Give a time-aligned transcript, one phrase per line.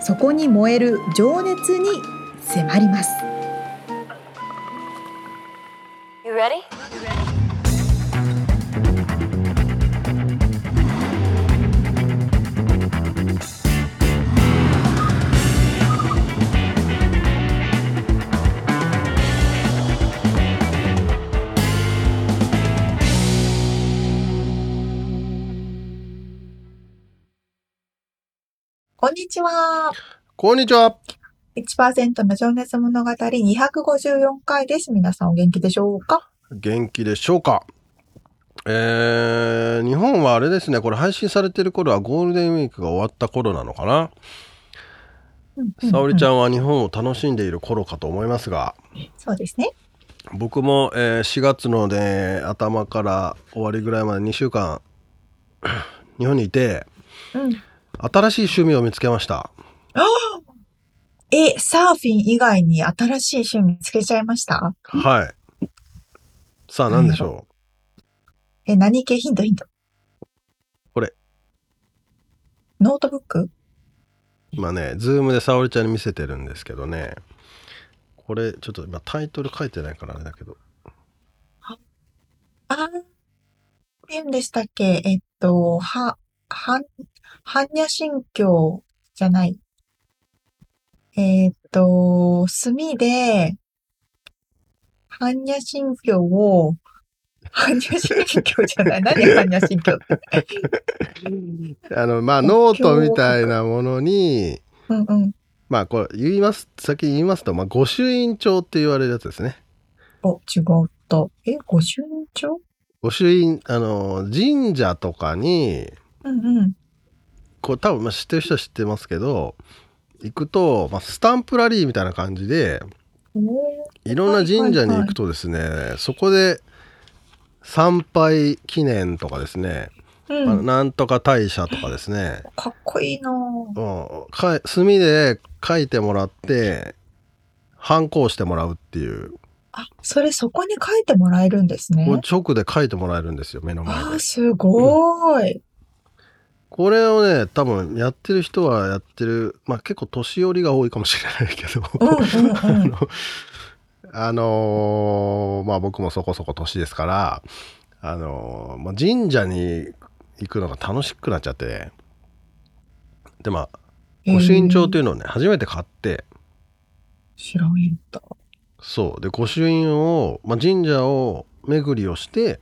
[0.00, 1.88] そこに燃える情熱に
[2.42, 3.10] 迫ります。
[29.02, 29.92] こんにちは。
[30.36, 30.94] こんにちは。
[31.56, 34.92] 1%の情熱物語254回です。
[34.92, 36.28] 皆さんお元気でしょうか？
[36.52, 37.64] 元気でしょうか
[38.66, 44.10] えー、日本はあれですね、これ配信されてる頃はゴールデンウィークが終わった頃なのかな。
[45.90, 48.74] 沙織ちゃんは日本を楽しんでいる頃かと思いますが。
[49.16, 49.70] そうですね。
[50.34, 54.82] 僕も、えー、4月のね、頭から終わりぐらいまで2週間、
[56.18, 56.86] 日本にいて、
[57.32, 57.62] うん
[58.02, 59.50] 新しい趣味を見つけました。
[61.32, 64.74] え、サーフィン以外に新しい趣味見つけちゃいました？
[64.82, 65.66] はい。
[66.68, 68.02] さあ何でしょう？
[68.66, 69.16] え、何系？
[69.16, 69.64] ヒントヒント。
[70.92, 71.14] これ。
[72.80, 73.48] ノートブック？
[74.50, 77.14] 今ね、 Zoom で沙織ちゃんに見せてるんですけどね。
[78.16, 80.56] これ、ちょっと今タイトル書いてないからあれだけど。
[81.60, 81.78] あ、
[82.68, 82.88] あ、
[84.08, 85.00] 言うんでしたっけ？
[85.04, 86.18] えっと、は、は、
[86.50, 86.82] 般
[87.44, 88.82] 若心経
[89.14, 89.58] じゃない。
[91.16, 93.56] えー、っと、墨で、
[95.20, 96.76] 般若心経を、
[97.52, 99.02] 般若心経じゃない。
[99.02, 99.98] 何般若心経っ
[101.88, 101.94] て。
[101.94, 105.32] あの、まあ、 ノートみたいなものに、うんうん。
[105.68, 109.56] まあ、これ、言います、先言いますと、まあ、御朱印帳って言われるやつですね。
[110.22, 111.26] お、違った。
[111.46, 112.60] え、御朱印帳？
[113.02, 115.90] 御朱印、あの、神社とかに、
[116.24, 116.72] うんうん。
[117.60, 119.54] こう多分まあ知ってる人は知ってますけど
[120.22, 122.80] 行くと、まあ、スタンプラリーみたいな感じで
[124.04, 126.60] いろんな神社に行くとですね、そこで
[127.62, 129.90] 参拝記念とかですね、
[130.28, 130.46] うん。
[130.46, 132.42] まあ、なんとか大社とかですね。
[132.56, 136.94] かっこいいな、うん、か墨で書いてもらって
[137.76, 139.34] 反抗してもらうっていう。
[139.72, 142.06] あそれそこに書いてもらえるんですね。
[142.28, 144.16] 直で書いてもらえるんですよ目の前で。
[144.16, 145.62] あすごい、うん
[146.80, 151.82] これをね多分やってる人はやってるまあ結構年寄りが多いかもしれないけど。
[154.14, 157.42] あのー、まあ僕もそこそこ年ですから
[158.00, 159.88] あのー、まあ、神社に
[160.38, 161.92] 行くのが楽しくなっちゃって。
[163.42, 163.78] でまあ
[164.26, 166.24] 御朱印帳っていうのをね初めて買って。
[167.36, 168.22] 知らんやった。
[168.80, 169.20] そう。
[169.20, 172.58] で御朱印を、まあ、神社を巡りをして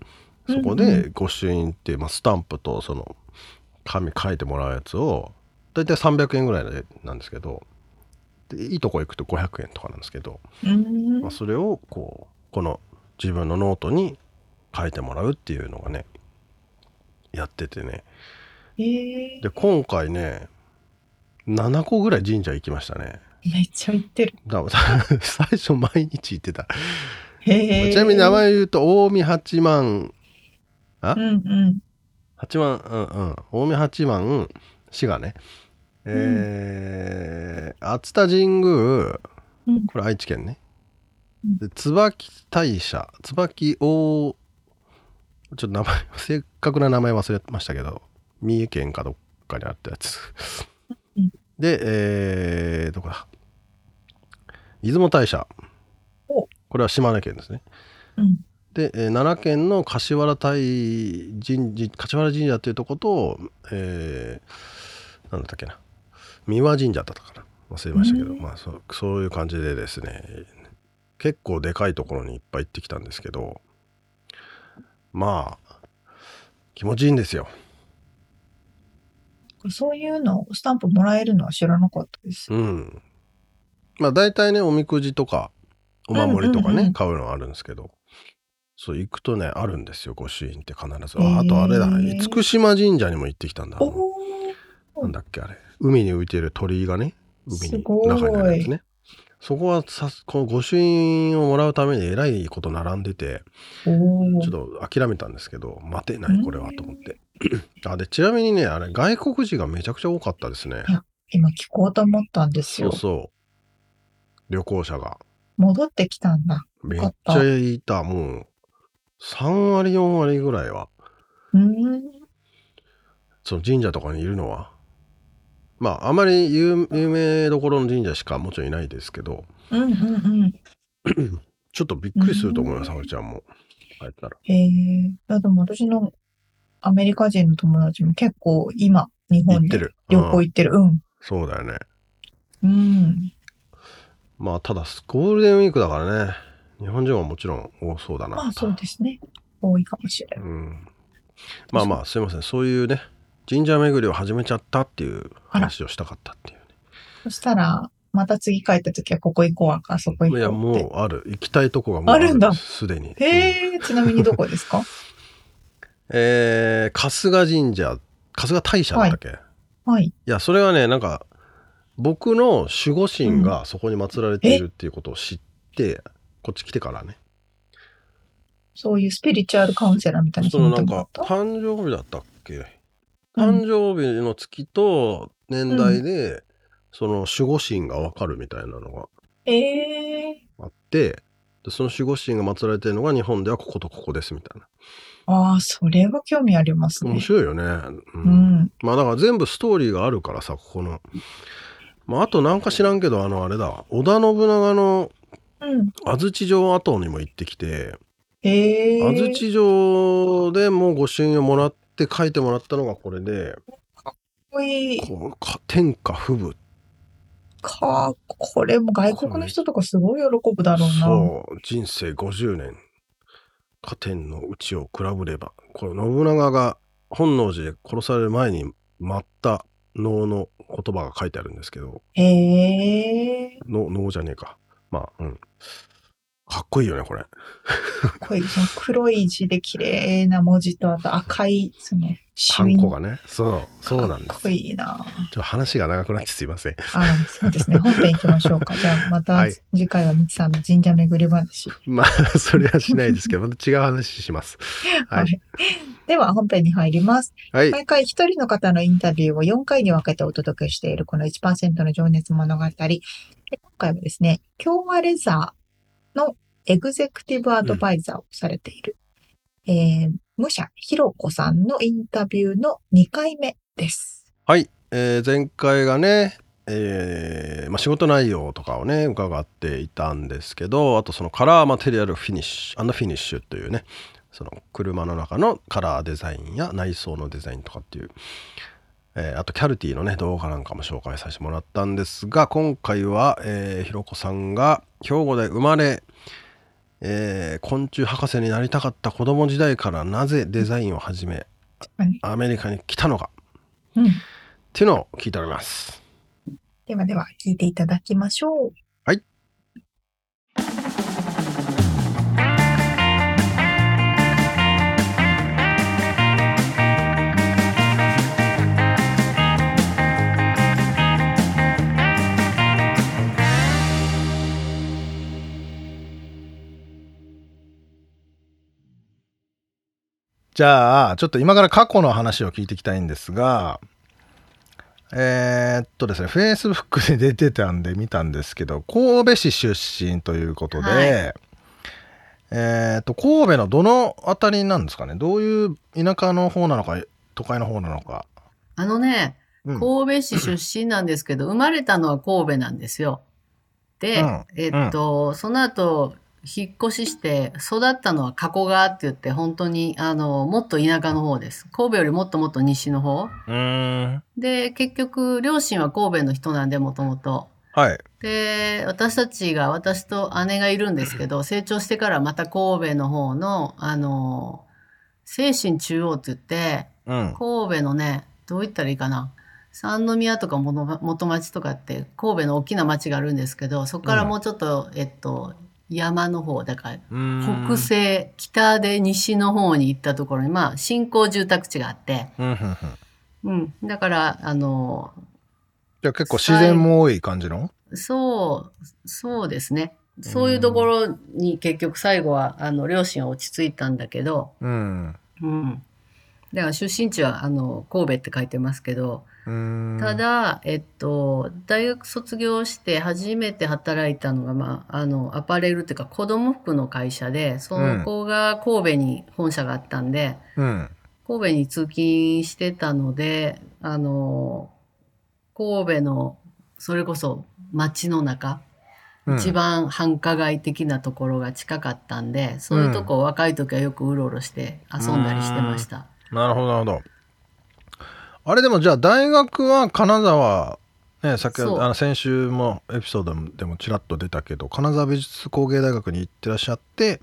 [0.49, 3.15] そこで御朱印っていう、まあ、スタンプとその
[3.89, 5.33] 紙書いてもらうやつを
[5.75, 6.65] 大体300円ぐらい
[7.05, 7.63] なんですけど
[8.51, 10.41] でいいとこ行くと500円とかなんですけど、
[11.23, 12.81] まあ、それをこうこの
[13.23, 14.19] 自分のノートに
[14.77, 16.05] 書いてもらうっていうのがね
[17.33, 18.05] やっててね、
[18.79, 18.83] え。
[19.39, 20.49] ー、で今回ね
[21.47, 23.21] 7個ぐらい神社行きましたね。
[23.45, 24.35] めっちゃ行ってる。
[25.23, 26.69] 最初毎日行ってた。
[27.45, 30.13] ちなみに名前言うと近江八幡
[31.01, 31.79] あ、うんうん
[32.39, 33.37] 八幡、うんうん。
[33.69, 34.49] 近江八幡、
[34.91, 35.35] 滋賀ね。
[36.05, 39.21] えー、熱田神宮、
[39.93, 40.59] これ愛知県ね。
[41.45, 44.37] で椿大社、椿大、ちょ
[45.55, 48.03] っと名前、 正確な名前忘れましたけど、
[48.41, 49.15] 三重県かどっ
[49.47, 50.19] かにあったやつ。
[51.59, 53.27] で、えー、どこだ？
[54.83, 55.47] 出雲大社。
[56.29, 56.49] こ
[56.79, 57.63] れは島根県ですね。
[58.17, 58.39] うん、
[58.79, 60.61] で、えー、奈良県の柏原大
[61.45, 63.41] 神社柏原神社っていうとこと、
[63.73, 65.81] えー、なんだったっけな
[66.47, 70.23] 三輪神社だったかな忘れましたけど、まあそそういう感じでですね
[71.19, 73.61] 結構でかいところにいっぱい行ってきたんですけど
[75.13, 75.81] まあ
[76.77, 77.49] 気持ちいいんですよ。
[79.71, 82.55] そういうのスタンプもらえるのは知らなかったです。
[82.55, 83.03] うん。
[83.99, 85.51] まあ大体ねおみくじとか
[86.07, 87.91] お守りとかね、うんうんうん、買うのはあるんですけど
[88.81, 93.79] そう行くとねあるんですよ御朱印って必ず、ああとあれだ厳島神社にも行ってきたんだ。
[95.03, 95.57] なんだっけあれ。
[95.81, 97.15] 海に浮いてる鳥居がね
[97.45, 98.83] 海に中にあるやつね。
[99.41, 103.43] そこはさこの御朱印をもらうためにえらいこと並んでて
[103.85, 107.19] ちょっと諦めたんですけど待てないこれはと思って。
[107.85, 110.85] あでちなみにねあれ外国人がめちゃくちゃ多かったですね。
[111.31, 112.93] 今聞こうと思ったんですよ。
[112.93, 113.01] そう。
[113.01, 113.31] そ
[114.49, 114.53] う。
[114.53, 115.19] 旅行者が。
[115.57, 116.65] 戻ってきたんだ。
[116.85, 118.47] めっちゃいたもう
[119.21, 120.89] 3割4割ぐらいは
[121.53, 122.03] うーん。
[123.45, 124.71] その神社とかにいるのは
[125.79, 131.41] まああまり有有名どころの神社しかもちろんいないですけどうんうんうん。
[131.73, 133.43] ちょっとびっくりすると思います、沙織ちゃんも。
[134.01, 134.37] 入ったら。
[134.43, 134.67] へえ。
[134.67, 136.13] いや、でも私の
[136.81, 139.95] アメリカ人の友達も結構今、日本で行ってる。
[140.09, 140.71] 旅うん行行ってる。
[140.75, 141.03] うん。
[141.21, 141.79] そうだよね。
[142.63, 143.33] うん。
[144.39, 146.33] まあただゴールデンウィークだからね
[146.81, 148.37] 日本人はもちろん多そうだな。
[148.37, 149.21] まあそうですね。
[149.61, 150.47] 多いかもしれない。
[150.47, 150.89] うん、
[151.73, 153.03] まあまあすいませんそういうね
[153.49, 156.65] 神社巡りを始めちゃったっていう話をしたかったっていうね。
[157.25, 160.39] そしたら、また次帰った時はここ行こうか、そこ行こう。
[160.39, 163.09] いやもうある行きたいとこがもうあるんだすでに。
[163.09, 164.83] うんへえ、ちなみにどこですか？
[166.11, 167.99] えー、春日神社
[168.35, 169.33] 春日大社だったっけ、い、
[169.85, 170.13] はい。
[170.27, 171.27] やそれはねなんか
[171.97, 175.41] 僕の守護神がそこに祀られているっていうことを知っ
[175.77, 176.03] て、
[176.49, 177.19] こっち来てからね。
[178.75, 182.65] そういうスピリチュアルカウンセラーみたいなそのなんか誕生日だったっけ？
[183.37, 186.43] 誕生日の月と年代で、
[186.91, 189.09] その守護神がわかるみたいなのが
[189.45, 191.23] ええあって
[191.65, 194.67] でその守護神が祀られてるのが日本ではこことここですみたいな。
[195.27, 197.11] ああ、それは興味ありますね。
[197.11, 198.03] 面白いよね、うん。
[198.15, 198.19] う
[198.65, 198.73] ん。
[198.81, 201.03] まあだから全部ストーリーがあるからさここの、
[202.07, 205.11] まあ、あとなんか知らんけどあのあれだ織田信長の
[205.61, 205.91] うん。
[206.05, 207.97] 安土城跡にも行ってきて
[208.43, 213.57] ええ安土城でもう御朱印をもらって書いてもらったのがこれで
[213.95, 214.15] かっ
[214.51, 215.01] こいい。
[215.67, 216.55] 天下不武。
[217.61, 220.95] か、これも外国の人とかすごい喜ぶだろうな。
[220.95, 221.59] そう。
[221.63, 222.77] 人生50年。
[223.83, 225.53] 加点の内を比べれば。
[225.75, 226.79] これ信長が
[227.11, 228.65] 本能寺で殺される前に
[228.99, 229.65] 舞った
[229.95, 232.03] 能の言葉が書いてあるんですけど。
[232.15, 232.23] へ
[233.45, 234.59] え能能じゃねえか
[234.91, 235.41] まあうん。
[236.49, 237.29] かっこいいよねこれか
[238.09, 238.43] っこいい。
[238.43, 242.09] その黒い字で綺麗な文字と、あと赤い、その、
[242.57, 245.05] ハンコがねそうそうなんですかっこいいな。
[245.05, 247.79] ちょっと話が長くなってすいませんあそうですね。
[247.79, 248.75] 本編行きましょうか。
[248.79, 251.69] じゃあ、またはい次回はみちさんの神社巡り話。
[251.85, 254.57] まあそれはしないですけどまた違う話します
[255.09, 255.41] はい はい。
[256.07, 257.35] では、本編に入ります。
[257.51, 262.65] はい毎回一人の方のインタビューを4回に分けてお届けしているこの1%の情熱物語。
[262.69, 263.01] で
[263.61, 265.58] 今回はですね、共和レザー
[266.15, 268.97] のエグゼクティブアドバイザーをされている、
[269.67, 274.27] えー、武者ひろこさんのインタビューの2回目です。
[274.45, 283.85] はい、えー前回がね、えーまあ、仕事内容とかをね伺っていたんですけどあとそのカラーマテリアルフィニッシュフィニッシュというね
[284.31, 288.11] その車の中のカラーデザインや内装のデザインとかっていう、
[289.19, 296.03] えーあとキャルティのね動画なんかも紹介させてもらったんですが今回は、えーひろこさんが兵庫で生まれ、
[297.01, 301.47] えー昆虫博士になりたかった子供時代からなぜデザインを始め
[301.97, 303.31] はいアメリカに来たのか
[303.97, 304.07] うん。
[304.07, 304.09] っ
[304.73, 306.03] ていうのを聞いております。
[306.87, 308.73] ではでは、聞いていただきましょう。
[330.59, 333.79] じゃあ、ちょっと今から過去の話を聞いていきたいんですが、
[335.13, 341.35] えーっとですね、Facebook で出てたんで見たんですけど、神戸市出身ということで、はい。
[342.51, 345.15] えーっと、神戸のどの辺りなんですかね？
[345.15, 347.01] どういう田舎の方なのか、
[347.37, 348.27] 都会の方なのか。
[348.75, 349.79] あのね、うん。
[349.79, 353.21] 神戸市出身なんですけど、生まれたのは神戸なんですよ。
[354.01, 354.45] で、うん。
[354.57, 356.17] えっと、その後、
[356.57, 361.67] 引っ越しして、育ったのは加古川って言って、本当に、あの、もっと田舎の方です。
[361.71, 363.29] 神戸よりもっともっと西の方。
[364.37, 367.49] で、結局、両親は神戸の人なんで、もともと。
[367.73, 367.99] はい。
[368.21, 374.65] で、私たちが、私と姉がいるんですけど、 成長してからまた神戸の方の、あの、
[375.25, 377.35] 精神中央って言って、うん。
[377.39, 379.33] 神戸のね、どう言ったらいいかな。
[379.73, 385.55] 三宮とか元元町とかって神戸の大きな町があるんですけど、そこからもうちょっと、えっと、
[385.91, 386.99] 山の方、だから、
[387.65, 392.27] 北西、北で西の方に行ったところに、まあ、新興住宅地があって、
[393.45, 393.75] うん。
[393.85, 395.13] だから、あの、
[396.03, 397.71] じゃあ結構自然も多い感じの？
[397.95, 398.71] そ
[399.05, 399.95] う、そうですね。
[400.21, 405.17] そういうところに結局最後は、あの、両親は落ち着いたんだけど、うん。
[405.43, 405.83] うん。
[406.53, 409.97] だから出身地は、あの、神戸って書いてますけど、うん。
[409.99, 420.91] ただ、えっと、大学卒業して初めて働いたのが、まあ、あの、アパレルっていうか子供服の会社で、その子が神戸に本社があったんで、うん。
[421.27, 424.71] 神戸に通勤してたので、あの、
[425.55, 426.39] 神戸の、
[426.79, 428.61] それこそ街の中、
[429.27, 429.37] うん。
[429.37, 436.07] 一番繁華街的なところが近かったんで、そういうとこ若い時はよくうろうろして遊んだりしてました。
[436.33, 437.03] なるほどなるほど。
[438.45, 440.79] あれでもじゃあ大学は金沢
[441.23, 447.21] ね先あの先週もエピソードでもちらっと出たけど金沢美術工芸大学に行ってらっしゃって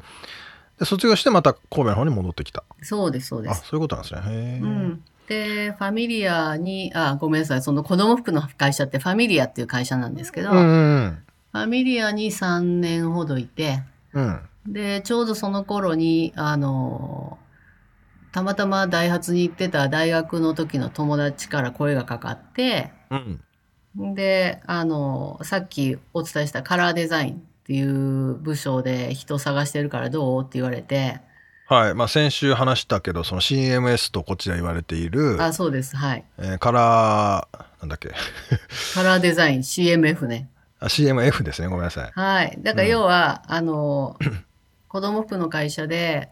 [0.79, 2.63] で卒業してまた神戸の方に戻ってきた。
[2.81, 3.51] そうです、そうです。
[3.51, 4.21] あそういうことなんですね。
[4.25, 5.03] へえ、うん。
[5.27, 11.17] で、ファミリアに、あ、ごめんなさい、その子供服の会社ってファミリアっていう会社なんですけど、うんうん
[11.51, 13.81] ファミリアに3年ほどいて、
[14.11, 14.41] うん。
[14.67, 17.37] で、ちょうどその頃に、あの、
[18.35, 24.13] たまたまダイハツに行ってた大学の時の友達から声がかかって、うん。
[24.13, 30.41] で、あの、さっきお伝えしたカラーデザインっていう部署で人探してるからどう？
[30.41, 31.21] って言われて、
[31.69, 31.95] はい。
[31.95, 36.25] まあ先週話したけどその CMS とこちら言われている、あ、そうです、はい。
[36.37, 38.09] えーカラーなんだっけ？
[38.95, 40.49] カラーデザイン CMF ね。
[40.81, 41.69] あ CMF ですね。
[41.69, 42.11] ごめんなさい。
[42.13, 42.57] はい。
[42.61, 44.19] だから要は、あの、
[44.89, 46.29] 子供服の会社で、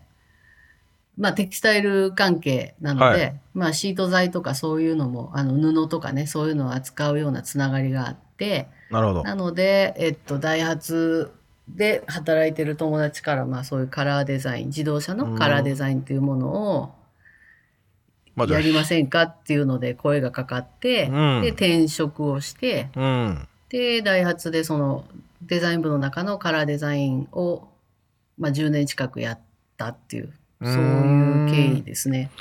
[1.18, 3.40] まあテキスタイル関係なので、はい。
[3.54, 9.24] まあシート材とかそういうのも、あの布とかね、そういうのを扱うようなつながりがあって、なるほど。
[9.24, 11.32] なので、えっと、ダイハツ
[11.68, 16.92] で働いてる友達から、まあそういうカラーデザイン、自動車のカラーデザインというものを
[18.48, 21.42] やりませんかっていうので声がかかって、うん。
[21.42, 23.48] で、転職をして、うん。
[23.70, 25.06] で、ダイハツでその
[25.42, 27.68] デザイン部の中のカラーデザインを、
[28.38, 29.40] まあ、10年近くやっ
[29.78, 32.32] たっていう、そういう経緯ですね。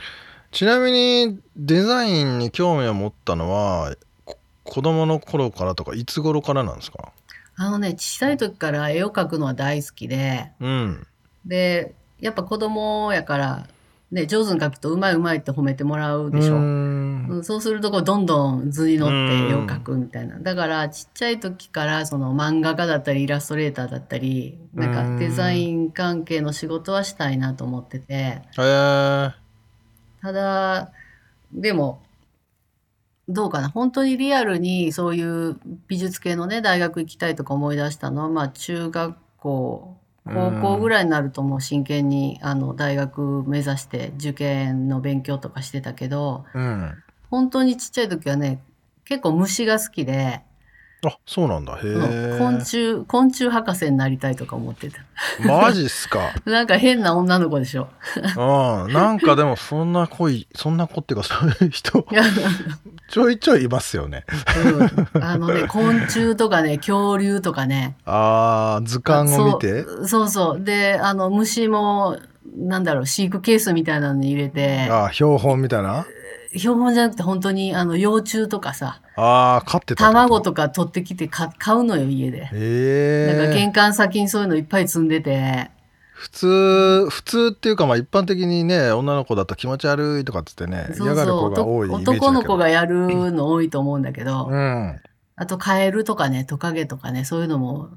[0.50, 7.12] ちなみにデザインに興味を持ったのはこ子供の頃からとかいつ頃からなんですか？
[7.56, 11.06] あのね、小さい時から絵を描くのは大好きで、うん。
[11.44, 13.66] で、やっぱ子供やから、
[14.12, 16.58] ね、上手に描くとうまいうまいって褒めてもらうでしょ。
[16.58, 19.14] うそうするとこうどんどん図に乗って
[19.50, 20.38] 絵を描くみたいな。
[20.38, 28.42] だからちっちゃい時からその漫画家だったりイラストレーターだったり、なんかデザイン関係の仕事はしたいなと思ってて、
[30.20, 30.92] ただ、
[31.54, 32.02] でも、
[33.28, 33.70] どうかな。
[33.70, 47.02] 本当にリアルにそういう美術系のね、大学行きたいとか思い出したのは、まあ中学校、高校ぐらいになるともう真剣にあの大学目指して受験の勉強とかしてたけど、うん。
[47.30, 48.62] 本当にちっちゃい時はね、
[49.04, 50.42] 結構虫が好きで、
[51.04, 51.74] あそうなんだ。
[51.74, 52.36] へえ。
[52.38, 54.98] 昆虫、昆虫博士になりたいとか思ってた。
[55.44, 56.30] マジっすか。
[56.46, 57.88] なんか変な女の子でしょ。
[58.36, 62.06] うんなんかでもそんな恋そんな子っていうかそういう人
[63.10, 64.24] ちょいちょいいますよね。
[65.14, 65.22] うん。
[65.24, 67.96] あのね、昆虫とかね、恐竜とかね。
[68.06, 69.84] あー図鑑を見て。
[70.06, 70.28] そう。
[70.28, 70.64] そう。
[70.64, 72.16] で、あの、虫も、
[72.56, 76.06] なんだろう、飼育ケースみたいなのに入れて、あー標本みたいな？
[76.54, 82.46] 標本じゃなくて本当に、あの、幼虫とかさ、あー飼ってた卵とか取ってきてか買うのよ、家で。
[82.46, 85.70] へえなんか玄関先にそういうのいっぱい積んでて、
[86.22, 95.00] 普通普通っていうかまあ一般的にね女の子だと気持ち悪いとかっつってねそう嫌がるそう子が多い男の子がやるの多いと思うんだけど、うん。
[95.34, 97.88] あとカエルとかね、トカゲとかね、そういうのも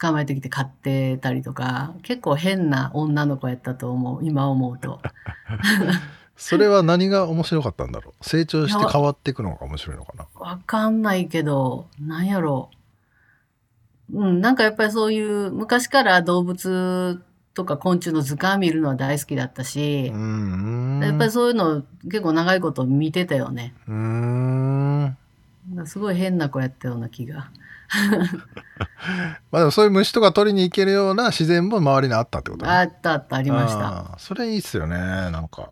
[0.00, 5.00] 捕まえてきて飼ってたりとか、結構変な女の子やったと思う、今思うと。
[6.40, 8.24] それは何が面白かったんだろう？
[8.24, 10.26] 成長して変わっていくのが面白いのかな？
[10.34, 12.70] わかんないけど、なんやろ
[14.12, 14.20] う。
[14.22, 17.22] うん、なんかやっぱりそういう、昔から動物
[17.54, 23.74] とか昆虫の図鑑見るのは大好きだったしう、んやっぱりそういうの結構長いこと見てたよね。
[23.86, 25.16] うーん
[25.84, 27.50] すごい変な子やったような気が。
[29.50, 34.16] まあでもそういう虫とか取りに行けるような自然も周りにあったってことねあったあった、ありました。
[34.18, 35.70] それいいっすよねなんか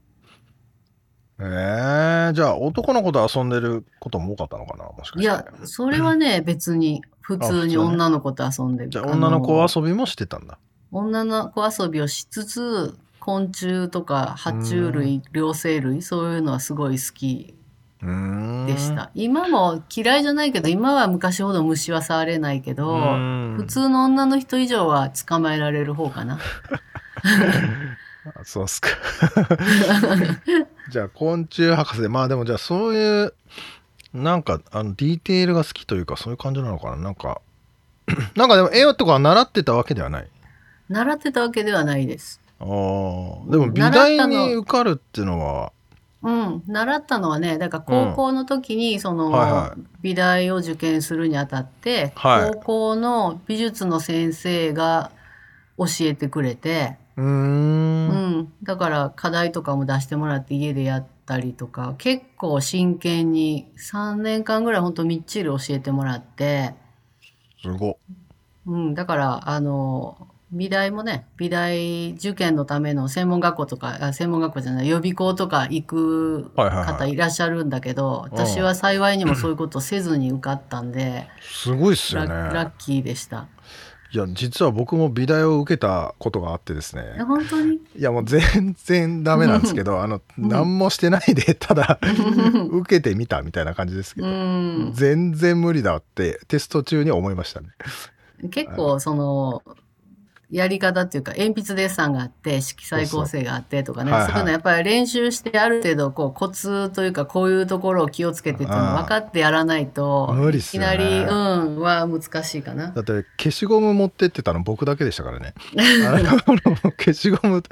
[1.40, 4.84] えー、じゃあ男の子と遊んでることも多かったのかな？
[4.84, 5.20] もしかして。
[5.20, 8.90] いや、それはね、 別に、普通に女の子と遊んでる。
[8.90, 10.58] じゃあ女の子あ遊びもしてたんだ。
[10.90, 17.54] 女の子遊びをしつつ、昆虫とか爬虫類、両生類、そういうのはすごい好き
[18.02, 18.66] うーん。
[18.66, 19.10] でした。
[19.14, 23.54] 今も嫌いじゃないけど、今は昔ほど虫は触れないけど、うん。
[23.58, 26.38] 普通の女の人以上は捕まえられる方かな。
[28.34, 28.88] あそうっすか。
[30.90, 33.34] じゃあ昆虫博士でまあでもじゃあそういう
[34.14, 36.96] なんかあのディテールが好きというかそういう感じなのかな。
[36.96, 37.40] なんか
[38.36, 40.28] なんかでも絵とかは習ってたわけではない。
[40.88, 42.40] 習ってたわけではないです。
[42.58, 43.50] あー。
[43.50, 45.72] でも美大に受かるっていうのは。
[46.20, 49.80] うん、習ったのはねだから高校の時にその、はいはい。
[50.02, 52.50] 美大を受験するにあたって、はい。
[52.54, 55.10] 高校の美術の先生が
[55.76, 58.38] 教えてくれて、うーうん。
[58.40, 66.74] んだから課題とかも出してもらって家でやったりとか結構真剣に3年間ぐらいほんとみっちり教えてもらって、
[67.60, 67.96] すごっ。
[68.66, 76.86] うん、だからあの美大もね美大受験のための専門学校とかあ専門学校じゃない予備校とか行くはいはいはい。
[76.86, 82.54] 方いらっしゃるんだけど、私は幸いにもそういうことせずに受かったんで、すごいっすよラね。
[82.54, 83.48] ラッキーでした。
[84.10, 87.02] いや実は僕も美大を受けたことがあってですね。
[87.18, 87.74] え本当に？
[87.74, 91.98] いやもう全然ダメなんですけどあの何もしてないでただ
[92.70, 94.92] 受けてみたみたいな感じですけうど、ん。
[94.94, 97.68] 全然無理だってテスト中に思いましたね。
[98.50, 99.62] 結構その
[100.50, 104.10] やり方っていうか鉛筆デッサンがあって色彩構成があってとかね。
[104.10, 110.88] そういうのやっぱり練習してある程度こうコツというかこういうところを気をつけてっていうの分かってやらないと無理っいすよね。
[110.88, 111.34] きなり、う
[111.76, 112.88] ん、は難しいかな。
[112.88, 115.52] だって消しゴム持ってってたの僕だけでしたからね。
[116.96, 117.62] 消しゴム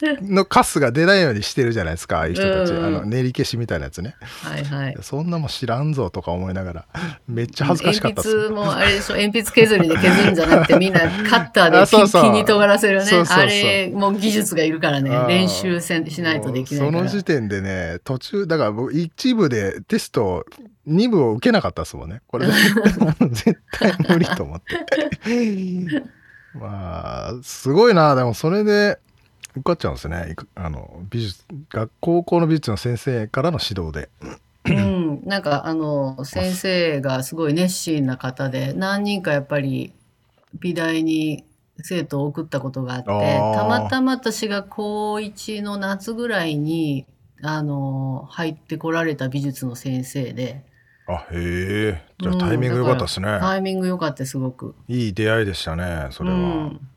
[0.22, 4.16] のカスが出ないようにしてるじゃないですかああいう人たち、うんあの練り消しみたいなやつね。
[4.20, 4.96] はいはい。
[5.02, 6.86] そんなもん知らんぞとか思いながら
[7.28, 9.16] めっちゃ恥ずかしかった鉛筆もあれでしょ。
[9.16, 11.06] 鉛筆削りで削るんじゃなくてみんなカ
[11.38, 12.22] ッターであそうそう。
[12.22, 13.10] ピンに尖らせるね。
[13.28, 15.10] あれも技術がいるからね。
[15.28, 20.44] 練習せんしないとできないその時点でね途中だから僕一部でテスト
[20.88, 22.22] 2部を受けなかったですもんね。
[22.26, 22.46] これ
[23.30, 26.02] 絶対無理と思って。
[26.54, 28.14] まあすごいな。
[28.14, 28.98] でもそれで
[29.56, 30.36] 受かっちゃうんですね。
[30.54, 34.08] あの美術学高校の美術の先生からの指導で。
[34.66, 39.94] うん、なんかあの先生がすごい熱心な方で何人かやっぱり
[40.60, 41.44] 美大に
[41.78, 47.06] 生徒を送ったことがあってたまたま私が高1の夏ぐらいに
[47.42, 50.64] あの入ってこられた美術の先生で。
[51.08, 54.76] あへえじゃあうんタイミング良かったですね、タイミング良かったすごく。
[54.86, 56.89] いい出会いでしたねそれは、うん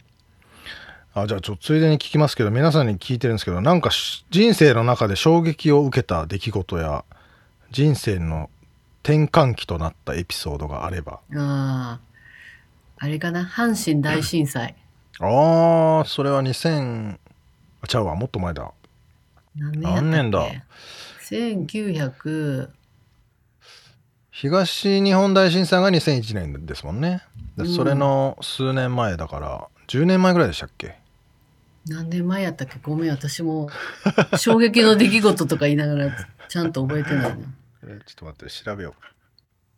[1.15, 7.05] あじゃあちょっとついでに聞きますけど皆さんに聞いてるんですけどなんかし人生の中で衝撃を受けた出来事や
[7.71, 8.49] 人生の
[9.03, 11.19] 転換期となったエピソードがあれば。
[11.35, 11.99] ああ、
[12.97, 14.75] あれかな、阪神大震災。
[15.19, 17.17] あーそれは2000
[17.81, 18.71] あちゃうわもっと前だ。
[19.55, 20.47] 何年だ
[21.29, 22.69] ？1900、
[24.31, 27.21] 東日本大震災が2001年ですもんね。
[27.75, 30.95] それの数年前だから10年前ぐらいでしたっけ？
[31.87, 32.79] 何年前やったっけ？
[32.81, 33.69] ごめん、私も
[34.37, 36.11] 衝撃の出来事とか言いながら
[36.47, 37.37] ちゃんと覚えてないな。
[37.83, 38.93] えーちょっと待って調べよう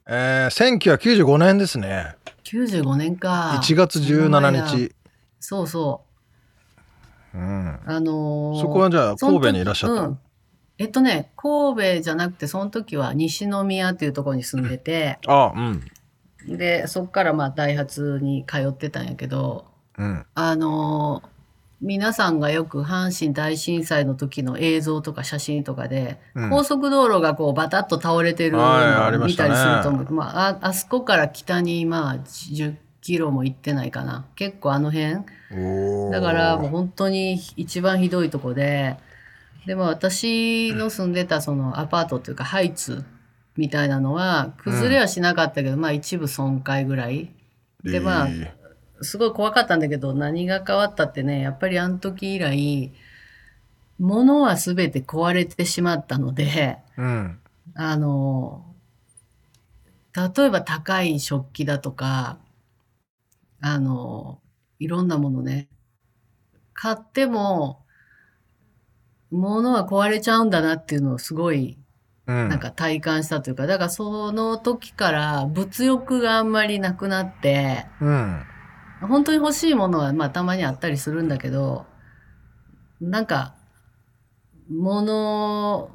[0.07, 2.15] えー、1995年ですね。
[2.43, 3.59] 95年か。
[3.63, 4.93] 1月17日。
[5.39, 6.03] そうそ
[7.33, 7.37] う。
[7.37, 7.79] うん。
[7.87, 10.19] あのーそこはじゃあ神戸にいらっしゃったうん。
[10.77, 16.57] えっとね、神戸じゃなくて、その時は西宮っていうところに住んでて、あうん。
[16.57, 19.65] で、そっからまあダイハツに通ってたんやけど、
[19.97, 20.25] うん。
[20.35, 21.34] あのー
[21.81, 30.13] 皆さんがよく阪神大震災の時の映像とか写真とかで、うん高速道路がこうバタッと倒れてるはいあを見たりすると思う。
[30.13, 34.25] まあ、ああそこから北にまあ10キロも行ってないかな。
[34.35, 35.15] 結構あの辺。
[35.51, 38.97] おーだからもう本当に一番ひどいとこで、
[39.65, 43.03] でも私の住んでたそのアパートというかハイツ
[43.57, 47.31] みたいなのは崩れはしなかったけど、まあ一部損壊ぐらい。
[47.83, 48.64] でまあえー
[49.01, 52.93] すごい怖かったんだけど何が変わったってねやっぱりあの時以来
[53.99, 57.39] 物は全て壊れてしまったのでうん。
[57.73, 58.65] あの
[60.15, 62.37] 例えば高い食器だとか
[63.59, 64.39] あの
[64.79, 65.67] いろんなものね
[66.73, 67.83] 買っても
[69.31, 71.77] 物は壊れちゃうんだなっていうのをすごい
[72.27, 72.49] うん。
[72.49, 78.43] なんか体感したというかだからその時から物欲があんまりなくなってうん
[79.01, 81.85] 本当に欲しいものはまあたまにあったりするんだけど
[83.01, 83.55] なんか
[84.69, 85.89] 物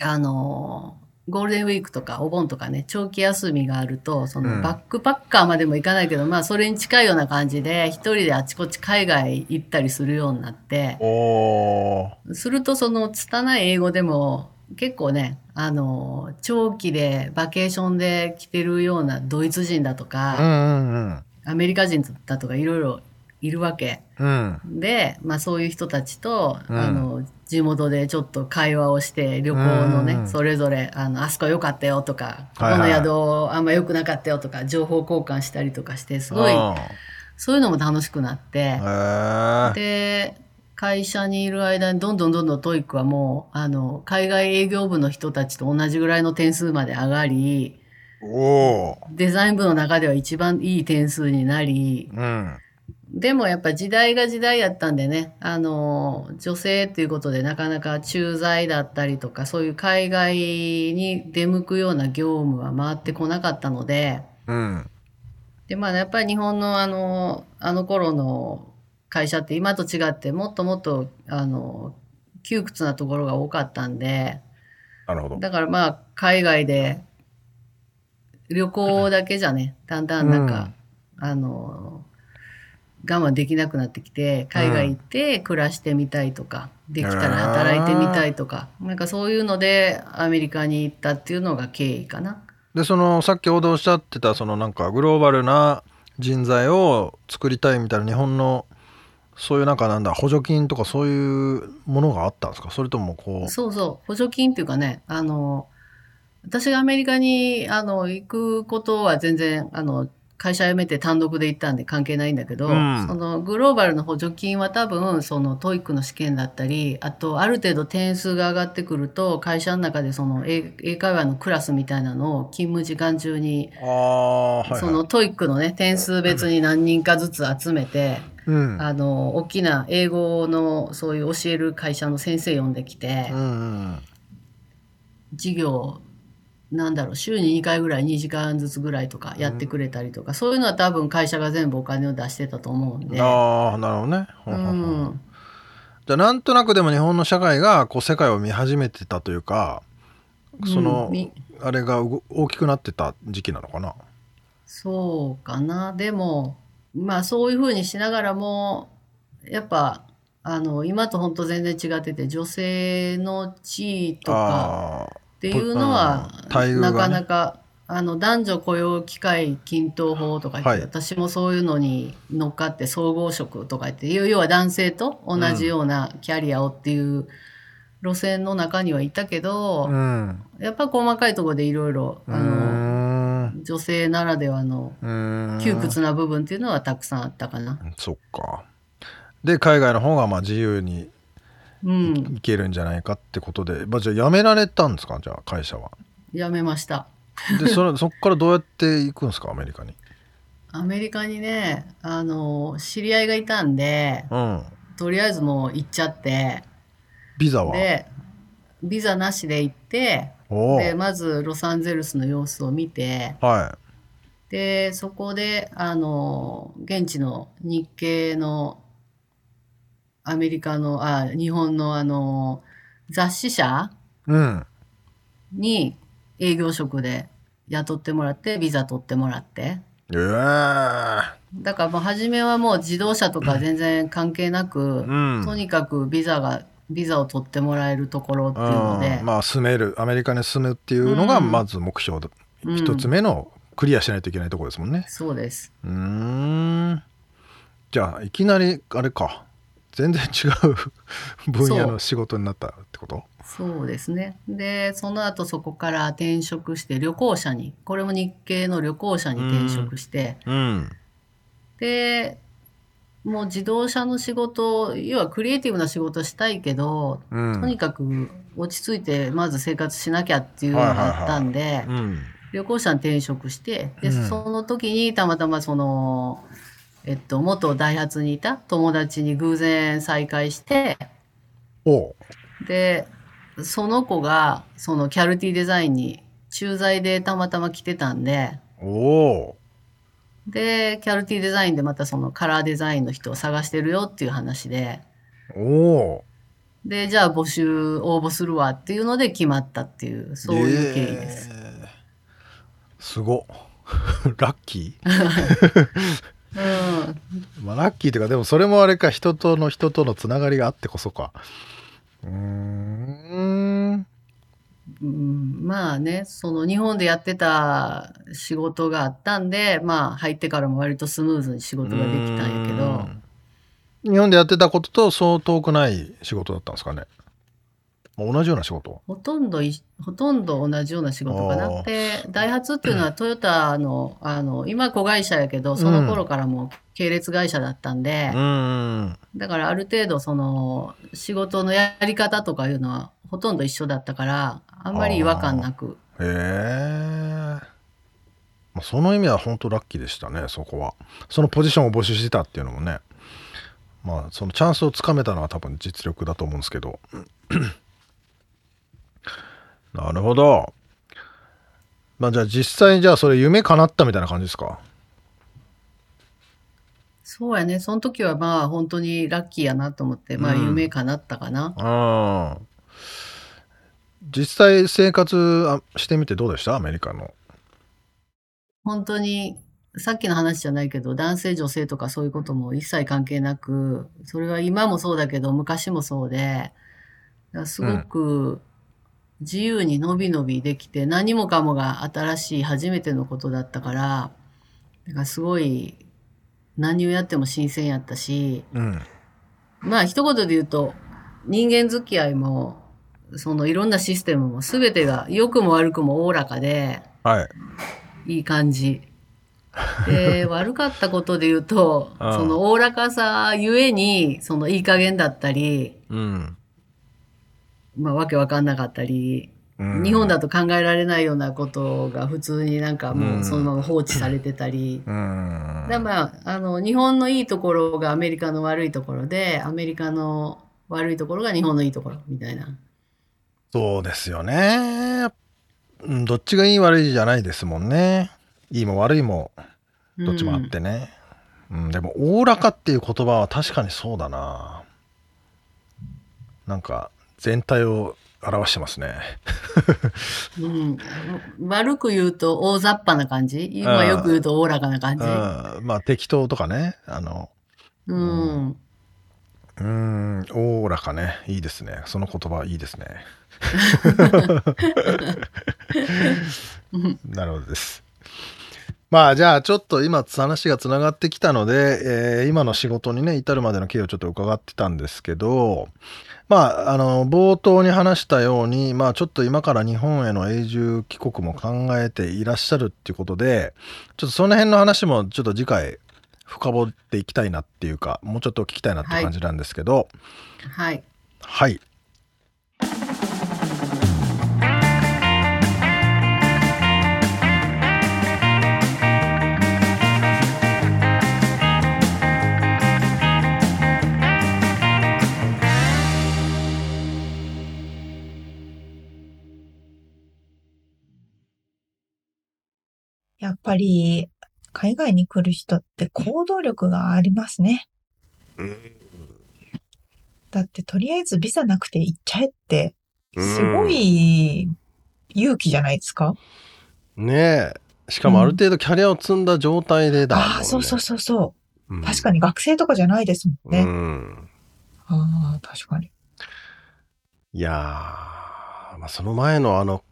[0.00, 0.96] あの、
[1.28, 4.46] ゴールデンウィークとかお盆とかね、長期休みがあると、そうん。
[4.46, 10.98] のバックパッカーまでも行かないけど、まあそれに近いような感じで、一人であちこち海外行ったりするようになって、
[12.34, 21.24] するとその拙い英語でも結構ね、あの、長期でバケーションで来てるようなドイツ人だとうか、んうん。
[21.44, 23.00] アメリカ人だとかいろいろ
[23.42, 24.02] いるわけ。
[24.18, 24.60] うん。
[24.64, 26.78] うんで、まあそういう人たちと、うん。
[26.78, 30.28] あの、地元でちょっと会話をして、旅行のね、うん。
[30.28, 33.02] それぞれ、あの、あそこ良かったよとか、はいはい。
[33.02, 36.76] この宿あんま良くなかったよとか、情報交換したりとかして、すごい、あ
[37.36, 38.80] そういうのも楽しくなって、
[39.74, 40.36] で、
[40.76, 47.80] 会社にいる間にどんどんどんどん TOEIC はもう、あの、海外営業部の人たちと同じぐらいの点数まで上がり、
[49.10, 52.58] デザイン部の中では一番いい点数になり、うん
[53.12, 64.90] でもやっぱ時代が時代やったんでね、あの、女性っていうことでなかなか駐在だったりとか、そういう海外に出向くような業務は回ってこなかったので、うん。
[65.68, 68.72] で、まあやっぱり日本のあの、あの頃の
[69.10, 71.94] 会社って今と違ってもっともっと、あの、
[72.42, 74.40] 窮屈なところが多かったんで、
[75.06, 75.38] なるほど。
[75.38, 77.02] だからまあ海外で
[78.48, 80.70] 旅行だけじゃね、だんだんなんか、
[81.18, 82.01] あの、
[83.08, 92.42] 我慢できなくなってきて、海外行って暮らしてみたいとか、できたら働いてみたいとか、なんかそういうのでアメリカに行ったっていうのが経緯かな。
[92.74, 95.82] でそのさっきおおっしゃってたそのなんかグローバルな
[96.18, 98.66] 人材を作りたいみたいな日本の
[99.36, 102.70] そういうなんかなんだ補助金とかそういうものがあったんですか？
[102.70, 103.50] それともこう。
[103.50, 105.66] そうそう、補助金っていうかね、あの、
[106.44, 110.08] 私がアメリカにあの行くことは全然、あの、
[110.42, 113.06] 会社辞めて単独で行ったんで関係ないんだけど、うん。
[113.06, 128.82] そのグローバルの補助金は多分、その TOEIC の試験だったり、あとある程度点数が上がってくると、会社の中でその英英会話のクラスみたいなのを勤務時間中に、はい、はい、その TOEIC のね、点数別に何人かずつ集めて、うん。
[128.82, 133.98] あの、大きな英語のそういう教える会社の先生呼んできて、うんうん。
[135.36, 136.02] 授業
[136.72, 143.20] なんだろう週に2回ぐらい2時間ずつぐらいとかやってくれたりとか、そういうのは多分会社が全部お金を出してたと思うんで。
[143.20, 144.74] ああなるほどね、ほううほうほう。
[144.74, 145.20] ん。
[146.06, 149.82] じゃあなんとなくでも日本の社会がこう世界を見始めてたというか
[150.64, 151.30] その、うんみ
[151.64, 153.94] あれがうご大きくなってた時期なのかな？
[154.66, 155.92] そうかな。
[155.92, 156.56] でも、
[156.92, 158.88] まあそういうふうにしながらも、
[159.44, 160.02] やっぱ、
[160.42, 166.92] あの、今と本当全然違ってて、女性の地位とかあっていうのは、うん待遇がね。
[166.92, 170.80] なかなか、あの、男女雇用機会均等法とか言って、はい。
[170.82, 177.26] 私もそういうのに乗っかって総合職とか言って、要要は男性と同じようなキャリアをっていう
[178.04, 180.42] 路線の中にはいたけど、あうん。
[180.60, 183.64] やっぱ細かいところでいろいろ、うあの、ーん。
[183.64, 185.58] 女性ならではのうーん。
[185.60, 187.80] 窮屈な部分っていうのはたくさんあったかな。
[187.98, 188.64] そっか。
[189.42, 191.10] で海外の方がまあ自由に
[191.84, 195.18] うん、行けるんじゃないかってことで、まあ、じゃあ辞められたんですか？
[195.22, 195.90] じゃあ会社は。
[196.32, 197.06] やめました。
[197.60, 199.50] でそれ そっからどうやって行くんですか？
[199.50, 199.94] アメリカに。
[200.70, 204.62] アメリカにね、あの、知り合いがいたんで、うん。
[204.96, 206.62] とりあえずもう行っちゃって、
[207.38, 207.76] ビザは？
[207.76, 208.06] で、
[208.82, 210.30] ビザなしで行って、
[210.78, 213.76] で、まずロサンゼルスの様子を見て、は
[214.50, 218.81] で、そこで、あの、現地の日系の
[220.24, 222.62] アメリカの、あ、日本のあの、
[223.10, 223.90] 雑誌社？
[224.28, 224.66] いうん。
[225.52, 225.96] に
[226.38, 227.28] 営業職で
[227.68, 229.80] 雇ってもらって、ビザ取ってもらって。
[230.14, 230.18] ええ。
[231.54, 235.42] だからもう初めはもう自動車とか全然関係なく、うん。
[235.44, 239.18] とにかくビザが、ビザを取ってもらえるところっていうので。
[239.18, 241.50] うん、まあ住めるアメリカに住むっていうのがうん。
[241.50, 242.30] まず目標だ、
[242.64, 242.76] うん。
[242.76, 245.04] 一つ目のクリアしないといけないところですもんね。
[245.08, 245.72] そうです。
[245.84, 247.02] うーん。
[247.90, 249.44] じゃあいきなりあれか
[249.92, 253.24] 全然違う分野の仕事になったってこと？
[253.44, 254.38] そうですね。
[254.48, 260.90] で、その後そこから転職して旅行者に、これも日系の旅行者に転職して、うん。
[261.78, 262.38] で、
[263.24, 267.60] もう自動車の仕事、要はクリエイティブな仕事したいけど、うん。
[267.60, 272.18] とにかく落ち着いてまず生活しなきゃっていうのがあったんで、うん。
[272.52, 274.28] 旅行者に転職して、で、うん。
[274.28, 276.42] その時にたまたまその、
[277.04, 280.96] えっと、元ダイハツにいた友達に偶然再会して、
[282.66, 283.06] で、
[283.62, 288.58] その子が、そのキャルティデザインに駐在でたまたま来てたんで、
[290.46, 295.00] で、キャルティデザインでまたそのカラーデザインの人を探してるよっていう話で、
[296.84, 301.50] で、じゃあ募集応募するわっていうので決まったっていう、そういう経緯です。
[301.52, 301.88] えー。
[302.98, 303.46] すご
[304.38, 305.88] ラッキー
[306.56, 307.64] うん。
[307.64, 311.32] まあラッキーというかでもそれもあれか人との人とのつながりがあってこそか。
[312.24, 314.06] うーん。
[315.00, 315.66] うん。
[315.66, 323.08] まあね、その日本でやってた仕事があったんで、まあ入ってからも割とスムーズに仕事ができたんやけど、
[324.04, 327.04] 日本でやってたこととそう遠くない仕事だったんですかね
[328.16, 329.02] まあ同じような仕事。
[329.06, 329.72] ほとんどい、
[330.02, 331.68] ほとんど同じような仕事かあな。
[331.68, 331.84] ー。
[331.84, 345.96] で、ダイハツっていうのは トヨタの、あの、今子会社やけど、その頃からもう系列会社だったんで、うんだからある程度その仕事のやり方とかいうのはほとんど一緒だったから、あんまり違和感なく。
[346.20, 347.58] へえ
[348.74, 350.94] まあその意味は本当ラッキーでしたねそこは。
[351.30, 352.98] そのポジションを募集してたっていうのもね。
[354.04, 356.98] まあそのチャンスをつかめたのは多分実力だと思うんですけど
[359.92, 360.72] なるほど。
[362.18, 364.78] まあじゃあ実際にじゃあそれ夢叶ったみたいな感じですか？
[367.24, 367.80] そうやね。
[367.80, 370.64] その時はまあ本当にラッキーやなと思って、まあうん。
[370.66, 372.58] 夢叶ったかな。
[372.58, 372.66] うん
[374.30, 376.76] 実際生活あしてみてどうでした？
[376.76, 377.34] アメリカの。
[378.84, 379.58] 本当に
[379.98, 386.72] さっきの話じゃないけど、男性女性とかそういうことも一切関係なく、それは今もそうだけど昔もそうで、だか
[387.52, 388.60] らすごく
[389.42, 394.32] 自由にのびのびできて、何もかもが新しい初めてのことだったから、
[395.06, 395.96] だからすごい
[396.78, 399.02] 何をやっても新鮮やったし、うん。
[399.80, 400.94] まあ一言で言うと
[401.44, 402.80] 人間付き合いも
[403.34, 407.48] そのいろんなシステムも全てが良くも悪くもおおらかでは
[408.26, 408.34] い。
[408.34, 409.02] いい感じ。
[410.06, 412.32] で 悪かったことで言うとうん。
[412.32, 416.56] そのおおらかさゆえにそのいい加減だったり、うん、
[417.96, 425.02] まあ、わけわかんなかったり、うん日本だと考えられないようなことが普通になんかもうそのまま放置されてたり。
[425.04, 432.68] うんだまあ、あの日本のいいところがアメリカの悪いところでアメリカの悪いところが日本のいいところみたいな。
[433.72, 435.28] そうですよね。
[436.02, 438.30] うんどっちがいい悪いじゃないですもんね。
[438.70, 439.50] いいも悪いも
[440.18, 441.10] どっちもあってね。
[441.70, 444.82] うん、でも、おおらかっていう言葉は確かにそうだな。
[446.66, 447.10] なんか、
[447.42, 449.14] 全体を表してますね。
[450.60, 450.96] うん、
[451.60, 453.68] 悪く言うと大雑把な感じ？
[453.72, 455.24] 今よく言うとおおらかな感じ？
[455.24, 455.28] う
[455.80, 456.96] ん、まあ、適当とかね。
[457.04, 457.50] あの、
[458.06, 458.76] うん。
[459.80, 461.34] うん、おおらかね。
[461.48, 462.02] いいですね。
[462.06, 463.06] その言葉いいですね。
[467.28, 468.04] なるほどです。
[469.10, 475.88] まあじゃあちょっと今話がつながってきたので、えー今の仕事にね至るまでの経緯をちょっと伺ってたんですけど
[476.52, 483.72] まああの冒頭に話したようにまあちょっと今から日本への永住帰国も考えていらっしゃるっていうことで
[484.18, 485.96] ちょっとその辺の話もちょっと次回
[486.44, 490.08] 深掘っていきたいなっていうかもうちょっと聞きたいなっていう感じなんですけど。
[490.76, 491.02] はい。
[491.40, 491.80] はい
[513.42, 514.30] やっぱり、
[514.72, 517.88] 海外に来る人って行動力がありますね。
[520.52, 522.94] だって、とりあえずビザなくて行っちゃえって、
[523.36, 524.68] すごい
[525.30, 526.34] 勇気じゃないですか、
[527.16, 527.74] ねえ
[528.08, 531.54] しかもある程度キャリアを積んだ状態でだもんね、ああ、そうそうそうそ
[531.88, 531.94] う。
[531.96, 533.80] うん確かに学生とかじゃないですもんね。
[533.80, 534.48] うん
[535.08, 536.12] ああ、確かに。
[537.54, 537.74] いやー、
[538.98, 540.04] まあ、その前のあの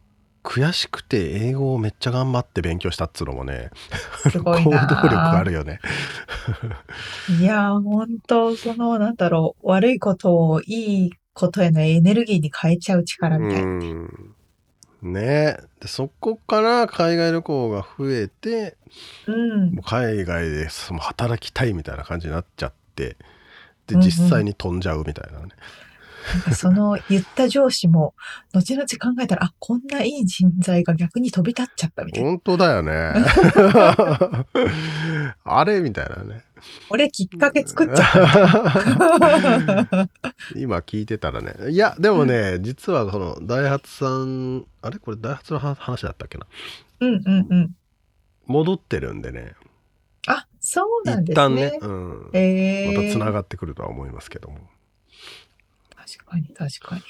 [0.43, 3.69] 悔しくて英語をめっちゃ頑張って勉強したっつうのもね
[4.13, 4.97] すごい行動な。
[4.97, 5.79] 力あるよね。
[7.27, 13.69] いやー、本当その、なんだろう、悪いことをいいことへのエネルギーに変えちゃう力みたいな。
[13.69, 14.35] うん
[15.03, 18.77] ねえでそこから海外旅行が増えて
[19.25, 19.75] うん。
[19.75, 23.17] もう海外でその働きたいみたいな感じになっちゃって
[23.87, 25.41] でうんうん実際に飛んじゃうみたいなね。
[25.41, 25.55] なんか
[26.53, 28.13] その言った上司も、
[28.53, 32.29] 後々考えたら、あ、こんないい人材が逆に飛び立っちゃったみたいな。
[32.29, 33.13] 本当だよね。
[35.43, 36.43] あれみたいなね。
[36.89, 38.07] 俺きっかけ作っちゃっ
[39.89, 40.09] た。
[40.55, 46.45] 今聞いてたらねいやでもね、実はこのダイハツさんあれこれダイハツの話話だったっけな
[46.99, 47.75] うんうんうん。
[48.45, 49.53] 戻ってるんでね
[50.27, 51.43] あ、そうなんですね。
[51.43, 54.59] 一旦ね、うん、えー、またつながってくるとは思いますけども、
[56.17, 57.01] 確かに確かに。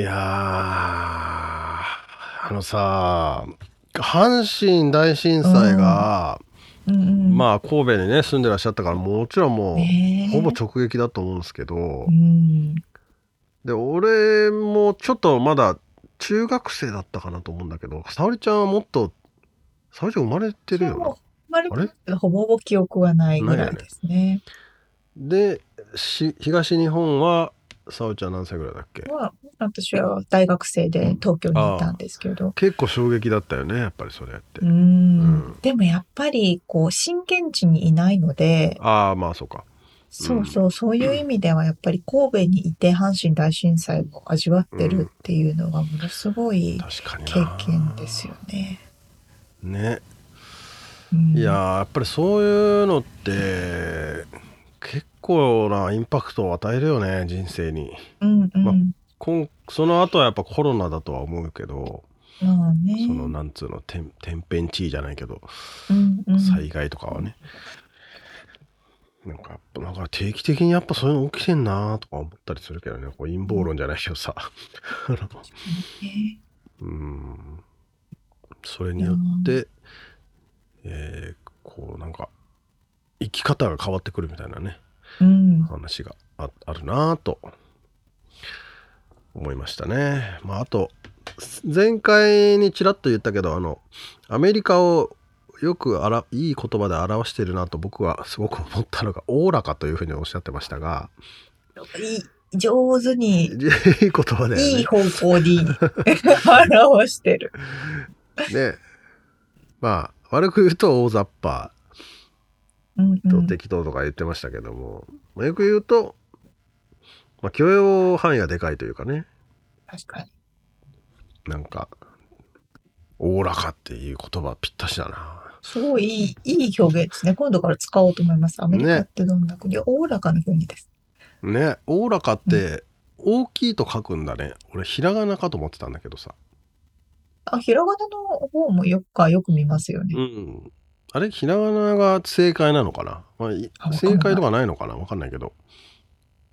[0.00, 1.84] いやーあ
[2.52, 3.44] のさ
[3.94, 6.40] 阪神大震災が、
[6.86, 12.76] うんうん、まあ神戸にね住んでらっしゃったからもちろんもう、ねえほぼ直撃だと思うんですけど、うん。
[13.64, 15.76] で俺もちょっとまだ
[16.18, 19.12] 中学生だったかなと思うんだけど沙織ちゃんはもっと
[19.92, 21.14] 沙織ちゃん生まれてるよな
[21.68, 24.40] 生まれてほぼほぼ記憶はないぐらいですね。
[25.16, 25.60] で
[25.94, 27.52] し東日本は
[27.88, 29.02] 沙織ちゃん何歳ぐらいだっけ？
[29.10, 32.52] は私は大学生で東京にいたんですけど。
[32.52, 34.68] 結構衝撃だったよねやっぱりそれって、うん。
[34.68, 34.72] う
[35.50, 35.58] ん。
[35.60, 39.64] でもやっぱりこう震源地にいないので、ああまあそうか。
[40.12, 46.80] そうそう、そういう意味ではやっぱり神戸にいて阪神大震災を味わってるっていうのがものすごい
[47.24, 47.56] 経な。
[47.58, 48.80] 験ですよね。
[49.62, 50.00] ね。
[51.12, 51.36] うん。
[51.36, 54.24] いやーやっぱりそういうのって
[54.80, 57.92] 結構なインパクトを与えるよね人生に。
[58.20, 58.64] うんうん。
[58.64, 58.72] ま
[59.18, 62.04] こんその後はやっぱコロナだとは思うけど、
[62.40, 63.06] まあね。
[63.06, 65.40] そのなんつうの天天変地異じゃないけど
[65.90, 66.40] うんうん。
[66.40, 67.36] 災害とかはね、
[69.26, 73.08] なんかやっぱなんか定期的にやっぱそういうの起きてんなとか思ったりするけどね。
[73.08, 74.34] こう陰謀論じゃないけどさ。
[76.02, 76.38] ね。
[76.80, 77.64] うん。
[78.64, 79.68] それによって、
[80.84, 82.28] えーこうなんか
[83.20, 84.60] 生き方が変わってくるみたいなね。
[84.60, 84.89] うん。
[85.64, 87.38] 話がああるなぁと
[89.34, 90.38] 思いましたね。
[90.42, 90.90] まああと
[91.64, 93.80] 前回にちらっと言ったけどあの
[94.28, 95.16] アメリカを
[95.62, 101.10] よくあらいい言葉で表してるなと僕はすごく思ったのがおおらかというふうにおっしゃってましたが
[102.52, 104.78] 上手に、いい言葉だよね。
[104.78, 105.60] いい方向に
[106.82, 107.52] 表してる。
[108.52, 108.74] ね
[109.80, 111.72] まあ悪く言うと大雑把
[113.46, 116.16] 適当とか言ってましたけども、まあよく言うと、
[117.42, 119.26] まあ、許容範囲がでかいというかね
[119.86, 120.30] 確かに。
[121.46, 121.88] なんか
[123.18, 125.40] おおらかっていう言葉ぴったしだな。
[125.62, 127.34] すごいいいいい表現ですね。
[127.34, 128.62] 今度から使おうと思います。
[128.62, 130.90] アメリカってどんな国、おおらかな国です。
[131.42, 132.84] ねおおらかって
[133.18, 134.54] 大きいと書くんだね。
[134.72, 136.34] 俺ひらがなかと思ってたんだけどさ。
[137.44, 140.14] あ、ひらがなの方もよくかよく見ますよね。
[140.16, 140.72] うん。
[141.12, 141.30] あれ？
[141.30, 143.48] ひらがなが正解なのかな、ま
[143.78, 144.94] あ正解とかないのかな？
[144.96, 145.52] わかんないけど。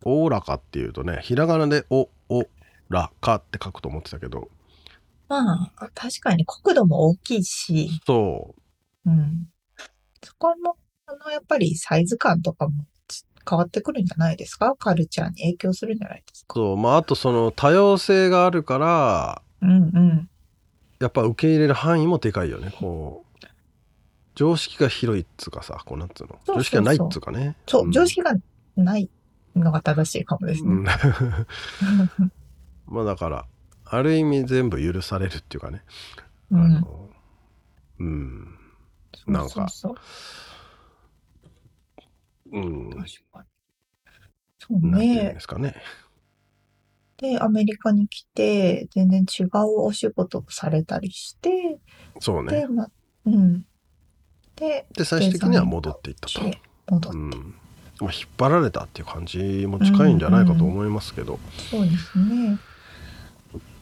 [0.03, 2.45] おおらかっていうとね、ひらがなでお、お、
[2.89, 4.47] らかって書くと思ってたけど、
[5.27, 8.55] まあ、確かに国土も大きいし、そ
[9.05, 9.49] うん。
[10.23, 10.77] そこも、
[11.07, 12.85] あの、やっぱりサイズ感とかも
[13.49, 14.75] 変わってくるんじゃないですか？
[14.77, 16.47] カルチャーに影響するんじゃないですう。
[16.47, 16.53] か？
[16.55, 16.77] そう。
[16.77, 20.29] まああとその多様性があるから、うんうん。
[20.99, 22.71] やっぱ受け入れる範囲もでかいよね。
[22.79, 23.26] こう。
[24.37, 26.39] 常識が広いっつうかさ、こうなんつうの？
[26.45, 27.55] 常識がないっつうかね。
[27.67, 28.33] そう、ん常識が
[28.75, 29.09] ない
[29.55, 30.69] のが正しいかもですね。
[30.69, 30.83] うん
[32.85, 33.47] まあだから
[33.83, 35.83] ある意味全部許されるっていうかね、
[36.51, 37.09] うんあの
[37.99, 38.57] うん
[39.25, 39.95] なんかそ
[42.51, 43.47] うんそう確かに。
[44.59, 45.39] そうねで。
[45.39, 45.75] すかね
[47.17, 49.49] で、アメリカに来て、全然違う
[49.81, 51.79] お仕事をされたりして、
[52.19, 52.91] そうねで、まあ、
[53.25, 53.65] うん。
[54.57, 57.29] で、で最終的には戻っていったと、で戻っうん。
[57.99, 61.39] まあ、引っ張られたっていう感じも近いんじゃないかと思いますけど、
[61.71, 62.57] そうですね。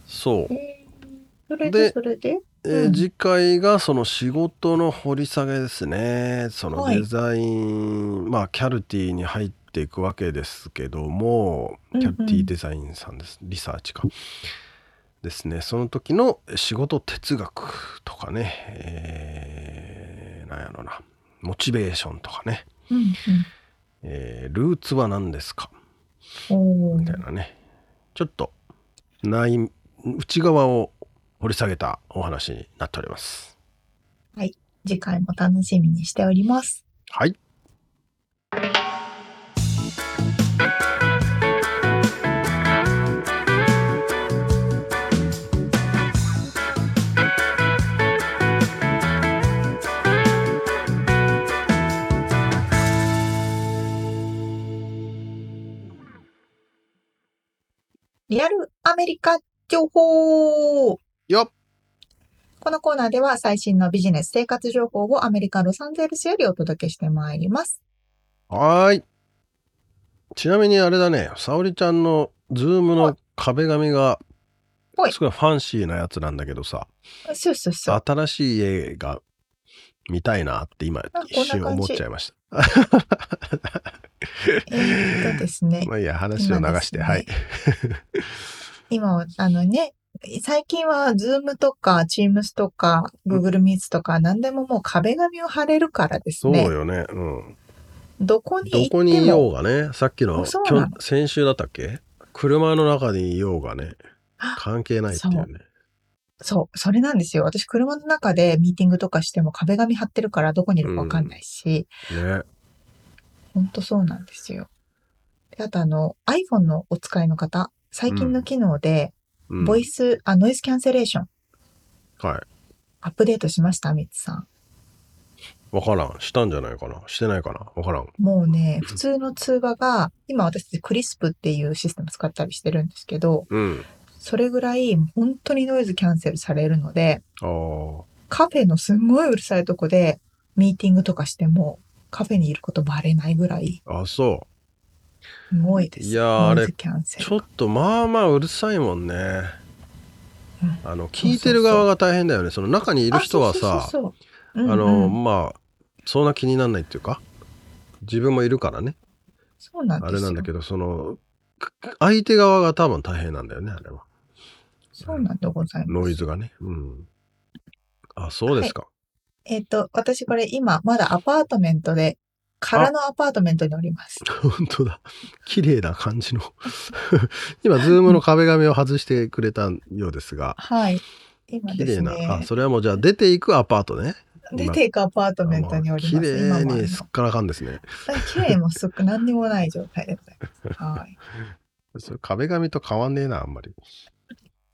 [0.05, 0.85] そう、えー
[1.47, 2.93] それでで、それで、えーうん。
[2.93, 6.47] 次回がその仕事の掘り下げですね。
[6.49, 6.97] そのはい。
[6.97, 12.01] デザイン、まあキャルティに入っていくわけですけどもうんうん。
[12.01, 14.03] キャルティデザインさんです、リサーチか
[15.21, 15.61] ですね。
[15.61, 19.84] その時の仕事哲学とかねえー、
[20.55, 21.01] なんやろな。
[21.41, 23.13] モチベーションとかね、うん
[24.03, 25.69] えールーツは何ですか？
[26.49, 27.57] みたいなね。
[28.13, 28.51] ちょっと
[29.23, 29.69] 内
[30.03, 30.91] 内側を
[31.39, 33.57] 掘り下げたお話になっております。
[34.87, 36.85] 次回も楽しみにしております。
[37.09, 37.35] はい。
[58.35, 61.49] リアルアメリカ情報よっ
[62.59, 67.79] このコーナーでは最新のビジネス生活情報をアメリカ・ロサンゼルスよりお届けしてまいります。
[68.49, 69.03] はーい。
[70.35, 74.19] ちなみにあれだね、沙織ちゃんの Zoom の壁紙が
[74.97, 76.89] はいすごいファンシーなやつなんだけどさ、
[77.33, 78.03] そうそうそう。
[78.05, 79.21] 新しい家が
[80.09, 82.61] 見たいなって今一瞬思っちゃいました。
[84.71, 85.83] えーっとですね。
[85.87, 87.25] まあいいや、話を流して、今はい。
[88.89, 89.93] 今、あのね、
[90.41, 96.63] 最近は Zoom とか Teams とか Google Meets とか何でももう壁紙を貼れるからですね。
[96.63, 97.05] そうよね。
[97.09, 97.57] うん。
[98.21, 98.71] どこに。
[98.71, 100.45] どこにいようがね、さっきの、
[100.99, 101.99] 先週だったっけ？
[102.33, 103.93] 車の中にいようがね、
[104.57, 105.59] 関係ないっていうね。
[106.41, 107.43] そう、それなんですよ。
[107.43, 112.41] 私車の中でミーティングとかしても壁紙貼ってるからどこにいるかわかんないし、ね。
[113.53, 114.67] ほんとそうなんですよ。
[115.57, 119.13] であとあの iPhone のお使いの方、最近の機能で、
[119.49, 121.29] うん、ボイス、あ、ノイズキャンセレーション
[122.19, 122.41] はい。
[123.01, 123.93] アップデートしました？
[123.93, 124.47] ミツさん。
[125.71, 126.15] わからん。
[126.19, 127.01] したんじゃないかな？
[127.07, 127.59] してないかな？
[127.75, 128.07] わからん。
[128.17, 133.85] もうね、普通の通話が、今私たちクリスプっていうシステム使ったりしてるんですけど、うん。
[134.25, 137.21] それぐらい本当にノイズキャンセルされるので。
[138.27, 140.19] カフェのすんごいうるさいとこで
[140.55, 141.77] ミーティングとかしても、
[142.09, 144.47] カフェにいることバレないぐらい、あ、そ
[145.51, 146.09] すごいです。
[146.09, 149.13] いやーあれちょっとまあまあうるさいもんね。
[149.13, 152.49] うんあの、聞いてる側が大変だよね。
[152.49, 153.87] その中にいる人はさ、
[154.55, 155.59] あの、まあ、
[156.03, 157.21] そんな気になんないっていうか、
[158.01, 158.95] 自分もいるからね。
[159.59, 160.17] そうなんですよ。
[160.17, 161.19] あれなんだけど、その、
[161.59, 164.01] く相手側が多分大変なんだよね、あれは。
[164.95, 165.91] そうなんでございます。
[165.91, 166.53] ノイズがね。
[166.61, 167.07] うん。
[168.15, 168.87] あ、そうですか。
[169.43, 172.17] えっ、と、私これ今まだアパートメントで、
[172.61, 174.19] 空のアパートメントにおります。
[174.41, 175.01] 本当だ。
[175.45, 176.41] 綺麗な感じの。
[177.61, 181.01] 今、ズームの壁紙を外してくれたようですが、はい。
[181.49, 182.27] 今綺麗ですね。
[182.27, 182.35] な。
[182.35, 184.15] あ、それはもうじゃあ出ていくアパートね。
[184.53, 186.15] 出ていくアパートメントにおります。
[186.15, 187.81] 綺麗にすっからかんですね。
[188.33, 190.81] 綺麗もすっく何にもない状態でございます。
[190.81, 191.17] はい。
[191.99, 193.73] それ壁紙と変わんねえな、あんまり。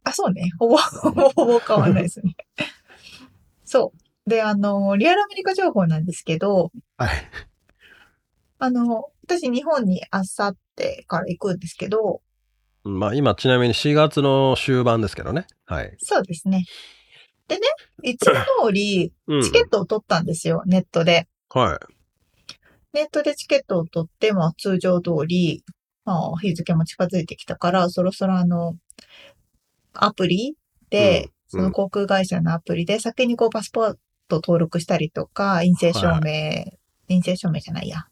[0.03, 0.51] あ、そうね。
[0.57, 2.35] ほぼ、ほぼほぼ変わんないですね。
[3.63, 4.29] そう。
[4.29, 7.09] で、あの、リアルアメリカ情報なんですけど、はい。
[8.59, 12.21] あの、私日本にあさってから行くんですけど、
[12.83, 15.45] まあ今ちなみに4月の終盤ですけどね。
[15.65, 15.95] はい。
[15.99, 16.65] そうですね。
[17.47, 17.61] でね、
[18.03, 18.35] いつも
[18.65, 19.41] 通りうん。
[19.41, 21.27] チケットを取ったんですよ、ネットで。
[21.49, 21.93] はい。
[22.93, 25.63] ネットでチケットを取って、まあ通常通り、
[26.05, 28.75] まあ日付も近づいてきたから、そろそろあの、
[29.93, 30.55] アプリ
[30.89, 33.95] で、うんその航空会社のアプリで先にこうパスポー
[34.29, 36.63] ト登録したりとか、陰性証明、
[37.09, 38.05] 陰性証明じゃないや、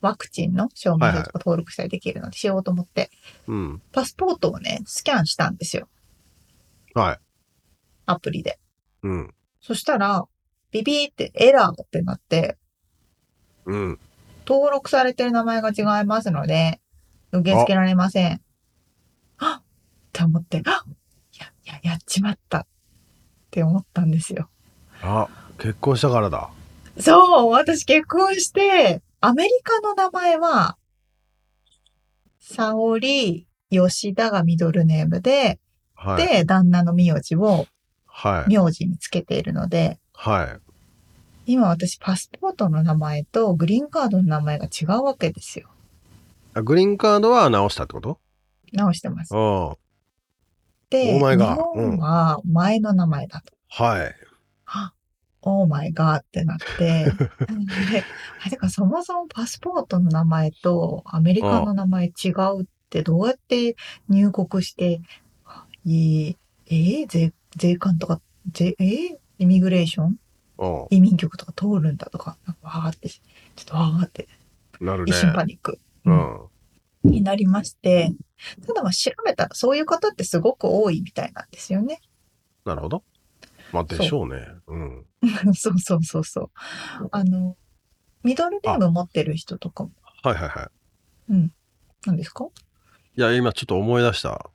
[0.00, 3.10] ワクチンの証明書とか登録したりできるのでしようと思って、
[3.48, 3.82] うん。
[3.92, 5.90] パスポートをね、スキャンしたんですよ、
[6.94, 7.18] はい。
[8.06, 8.58] アプリで。
[9.02, 9.34] うん。
[9.60, 10.24] そしたら、
[10.70, 12.56] ビビーってエラーってなって、
[13.66, 13.98] うん。
[14.46, 16.80] 登録されてる名前が違いますので、
[17.32, 18.40] 受け付けられません。
[19.36, 19.62] あっっ
[20.16, 20.82] て思って、あ
[21.66, 22.66] や、や、やっちまったっ
[23.50, 24.48] て思ったんですよ。
[25.02, 26.50] あ、結婚したからだ。
[26.98, 30.76] そう私結婚して、アメリカの名前は、
[32.40, 35.58] 沙織、吉田がミドルネームで、
[35.94, 36.26] はい。
[36.26, 37.66] で、旦那の名字を
[38.06, 38.50] はい。
[38.50, 40.60] 名字につけているので、はい。
[41.44, 45.68] 今私パスポートの名前とグリーンカードの名前が違うわけですよ。
[46.54, 48.18] あグリーンカードは直したってこと？
[48.72, 49.34] 直してます。
[50.92, 53.52] オーマイ日ガーうん本は前の名前だと。
[53.68, 54.14] はい。
[54.66, 54.92] あ、
[55.42, 57.12] オーマイガーってなって、で、
[58.44, 63.76] あてかそもそもパスポートの名前とアメリカの名前違うってどうやって
[64.08, 65.00] 入国して、
[65.86, 68.20] えー、えー税、税関とか、
[68.52, 70.18] 税、えーイミグレーション？
[70.58, 74.28] あ移民局とか通るんだとか、なんかわーって、ちょっとわーって、
[74.80, 74.84] あ。
[74.84, 75.16] なるね一。
[75.18, 75.78] 瞬パニック。
[76.06, 76.40] うん。
[77.04, 78.12] になりまして、
[78.66, 82.00] ただまあ調べたらそういう方ってすごく多いみたいなんですよね。
[82.64, 83.04] なるほど。
[83.72, 84.46] まあ、でしょうね。
[84.66, 85.06] うん。
[85.54, 86.50] そうそうそうそう。
[87.10, 87.56] あの、
[88.22, 89.90] ミドルネーム持ってる人とかも、
[90.22, 90.70] はいはいは
[91.28, 91.50] い。
[92.06, 92.46] 何ですか？
[93.16, 94.50] いや、今ちょっと思い出した。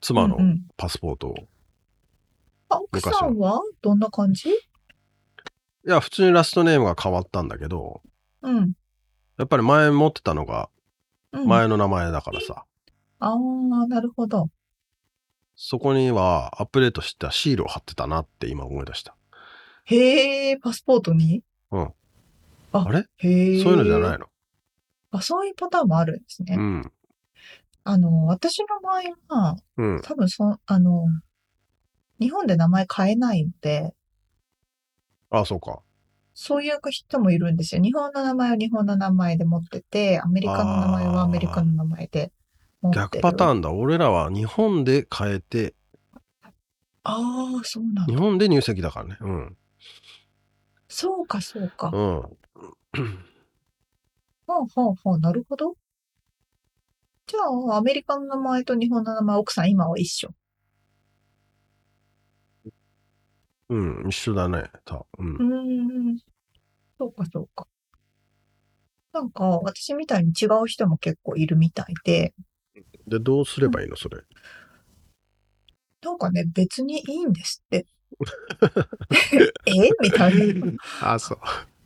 [0.00, 1.34] 妻のうんうんパスポートを。
[2.68, 4.50] あ、奥さんはどんな感じ？
[4.50, 4.54] い
[5.84, 8.02] や、普通にラストネームが変わったんだけど、
[8.42, 8.72] うん。
[9.38, 10.70] やっぱり前持ってたのが
[11.32, 12.64] うん、前の名前だからさ、
[13.18, 14.50] ああ、なるほど。
[15.54, 19.16] そこにはアップデートしたシールを貼ってたなって今思い出した。
[19.84, 21.42] へえ、パスポートに？
[22.72, 23.04] あれ？
[23.16, 23.62] へえ。
[23.62, 24.26] そういうのじゃないの？
[25.12, 26.56] あ、そういうパターンもあるんですね。
[26.58, 26.92] うん。
[27.84, 29.02] あの、私の場合
[29.34, 30.02] は、うん。
[30.02, 31.06] 多分そ、あの、
[32.20, 33.94] 日本で名前変えないので、
[35.30, 35.80] あ、そうか。
[36.34, 37.82] そういう人もいるんですよ。
[37.82, 42.30] 日本の名前は日本の名前で持ってて、アメリカの名前はアメリカの名前で。
[42.94, 43.72] 逆パターンだ。
[43.72, 45.74] 俺らは日本で変えて、
[47.04, 48.04] ああ、そうなんだ。
[48.06, 49.16] 日本で入籍だからね。
[49.20, 49.56] うん。
[50.88, 51.90] そうか、そうか。
[51.92, 52.22] うん。
[54.48, 55.76] ほうほうほう、なるほど。
[57.28, 57.40] じゃ
[57.72, 60.30] あ、アメリカの名前と日本の名前、奥さん今は一緒。
[63.68, 64.70] うん、一緒だね。
[64.84, 65.38] たうんう。
[65.38, 66.18] ーん。
[66.98, 67.66] そうか、そうか。
[69.12, 72.34] なんか、私みたいに違う人も結構いるみたいで、
[73.06, 74.18] で、どうすればいいのそれ？
[76.02, 77.86] なんかね、別にいいんですって。
[79.66, 79.90] え？
[80.00, 80.72] みたいな。
[81.02, 81.38] あ、そう。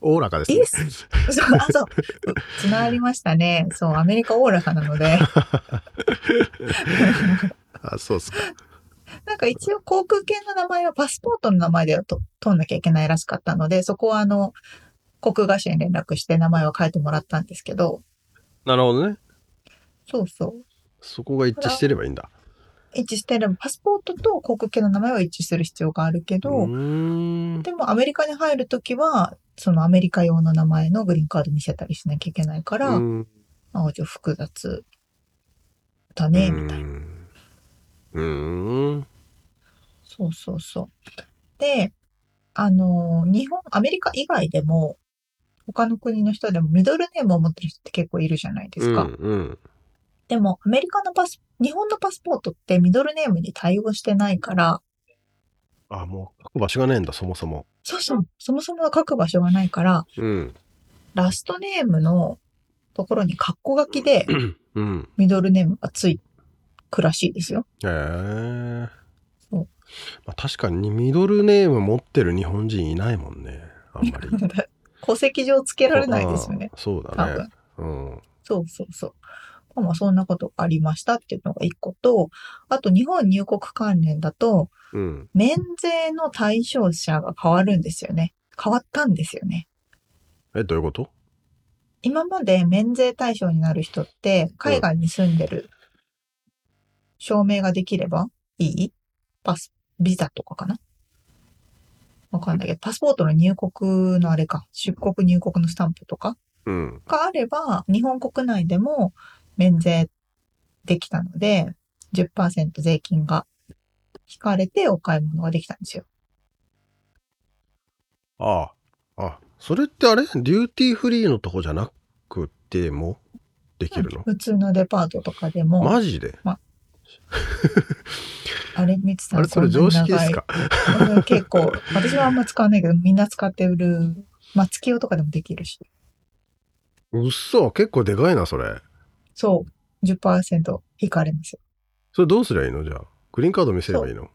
[0.03, 0.67] おおらかですねいいっ。
[0.67, 1.09] す。
[1.31, 1.85] そう、あ、そう。
[2.59, 3.67] つながりましたね。
[3.73, 5.19] そう、アメリカおおらかなので。
[7.83, 8.39] あ、そうっすか。
[9.27, 14.53] なんか一応航空系の名前はパスポートの名前でと取んなきゃいけないらしかったので、そこはあの、
[15.21, 18.03] 航空会社に連絡して名前を変えてもらったんですけど、
[18.65, 19.17] なるほどね。
[20.11, 20.70] そうそう。
[21.01, 22.31] そこが一致してればいいんだ。
[22.95, 26.69] 一致してれば、パスポートと航空系の名前は一致する必要があるけうど。
[27.63, 33.27] でもアメリカに入るときは、そのアメリカ用の名前のグリーンカード見せたりしなきゃいけないから、うん
[33.73, 34.85] まあ、ちょ複雑
[36.15, 36.89] だね、みたいな。
[38.15, 39.07] うーん。
[40.03, 41.11] そうそうそう。
[41.59, 41.93] で、
[42.55, 44.97] あの、日本、アメリカ以外でも、
[45.67, 49.03] 他の国の人でもミドルネームを持ってる人って結構いるじゃないですか。
[49.03, 49.59] うんうん。
[50.31, 54.81] でも、アメリカのパス、日本のパスポートってミドルネームに対応してないから、
[55.89, 57.67] あ、もう書く場所がねえんだ、そもそも。
[57.83, 60.55] そうそう、そもそも書く場所がないから、うん。
[61.15, 62.39] ラストネームの
[62.95, 64.25] ところにカッコ書きで
[64.77, 65.09] うん。
[65.17, 66.21] ミドルネームがつい
[66.91, 67.67] くらしいですよ。
[67.85, 68.89] へえ。
[69.51, 69.69] そう
[70.27, 73.61] まあ、確かにミドルネーム持ってる日本人いないもんね。
[73.95, 74.29] あんまり。
[75.05, 76.77] 戸籍上つけられないですよねあ。
[76.77, 78.13] そう多だね分。。
[78.13, 78.23] うん。
[78.45, 79.15] そうそうそう。
[79.81, 82.31] まあまあそんなことがありましたっていうのが一個と、
[82.69, 85.31] あと日本入国関連だと、うん。
[85.35, 88.35] 免税の対象者が変わるんですよね。
[88.63, 89.69] 変わったんですよね。
[90.55, 91.09] え、どういうこと？
[92.03, 95.71] 今まで免税対象になる人って、海外に住んでる
[97.19, 98.27] 証明ができれば
[98.59, 98.93] いい？
[99.45, 100.79] パス、ビザとかかな？
[102.31, 107.03] わかんないけど、パスポートの入国のあれか、出国入国のスタンプとかうん。
[107.07, 109.13] があれば、日本国内でも
[109.61, 110.09] 免税
[110.87, 111.75] できたので、
[112.15, 113.47] 10%税金が
[114.27, 116.05] 引かれてお買い物ができたんですよ。
[118.39, 118.73] あ
[119.19, 119.23] あ。
[119.23, 120.23] あ、それってあれ？
[120.23, 121.93] デューティーフリーのとこじゃな
[122.31, 123.21] くても
[123.79, 126.39] できるの、普通のデパートとかでも、マジで？
[126.45, 126.59] あ。
[128.87, 130.47] れ、みつさんあれそれ常識ですか？
[131.27, 134.17] 結構、私はあんま使わないけど、みんな使ってる、
[134.55, 135.79] 松清とかでもできるし。
[137.13, 138.81] うっそ結構でかいな、それ。
[139.35, 139.65] そ
[140.03, 141.61] う、10%引かれますよ。
[142.13, 142.85] それどうすりゃいいの？
[142.85, 143.05] じゃあ。
[143.33, 144.29] グリーンカード見せればいいの？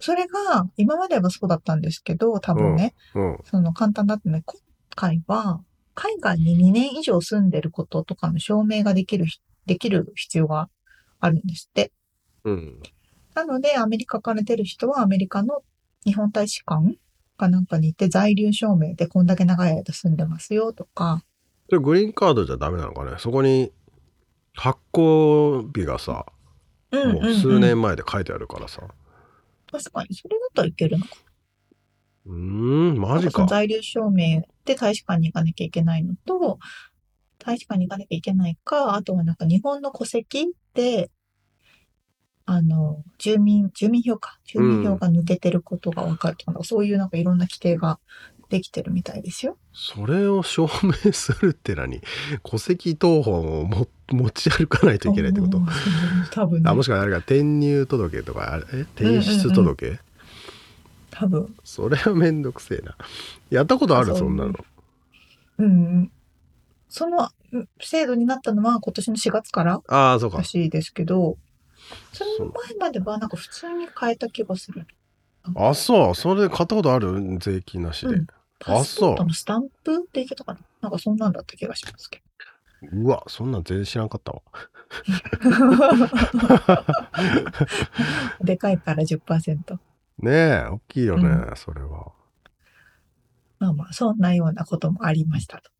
[0.00, 3.38] それが、今まではそうだったんですけど、多分ね、うん。
[3.44, 4.42] その簡単だったね。
[4.44, 4.60] 今
[4.94, 5.60] 回は、
[5.94, 10.68] 海外に2年以上住んでることとかの証明ができるひ、できる必要が
[11.18, 11.90] あるんですって。
[12.44, 12.80] うん。
[13.34, 15.62] なので、アメリカから出る人はアメリカの
[16.04, 16.96] 日本大使館
[17.36, 21.24] かなんかに行って在留証明でこんだけ長い間住んでますよとか、
[21.68, 23.16] それグリーンカードじゃダメなのかね？
[23.18, 23.72] そこに
[24.58, 26.26] 発行日がさ、
[26.90, 28.82] うんもう数年前で書いてあるからさ。
[29.70, 31.10] 確かに、それだったらいけるのか。
[32.26, 33.46] うーん、マジかその。
[33.46, 36.58] 在留証明で大使館に行かなきゃいけないのと、
[37.38, 41.10] 大使館に行かなきゃいけないか、あとはなんか日本の戸籍で、
[42.44, 44.40] あの、住民、住民票か。
[44.44, 48.00] 住民票が抜けてることがわかるとか、そういうなんかいろんな規定が
[48.48, 49.58] できてるみたいですよ。
[49.74, 52.00] それを証明するって何？
[52.42, 55.58] 戸籍謄本をも持ち歩かないといけないってこと？
[55.58, 55.66] うん
[56.30, 56.70] 多分ね。
[56.70, 58.64] あもしくはあれか転入届とかあれ？
[58.72, 60.00] え提出届、
[61.10, 61.54] 多分。
[61.62, 62.96] それはめんどくせえな。
[63.50, 64.16] やったことある？
[64.16, 64.54] そんなの。
[65.58, 66.10] うん。
[66.88, 70.38] そのうん制度になったのは今年の4月からああそうか。
[70.38, 71.36] らしいですけど、
[72.14, 74.86] その前まではなんか普通に変えた気がする。
[75.54, 76.14] あそう。
[76.14, 77.38] それ買ったことある？
[77.40, 78.26] 税金なしで、うん
[78.58, 80.60] パスポートのスタンプって言い方かな？
[80.82, 82.22] なんかそんなんだった気がしますけ
[82.92, 84.42] うわそんなん全然知らんかったわ。
[88.38, 88.44] ど。
[88.44, 89.78] でかいから10%。
[90.20, 92.12] ねえ大きいよね、うそれは。
[93.58, 95.70] まあまあ、そんなようなこともありましたと。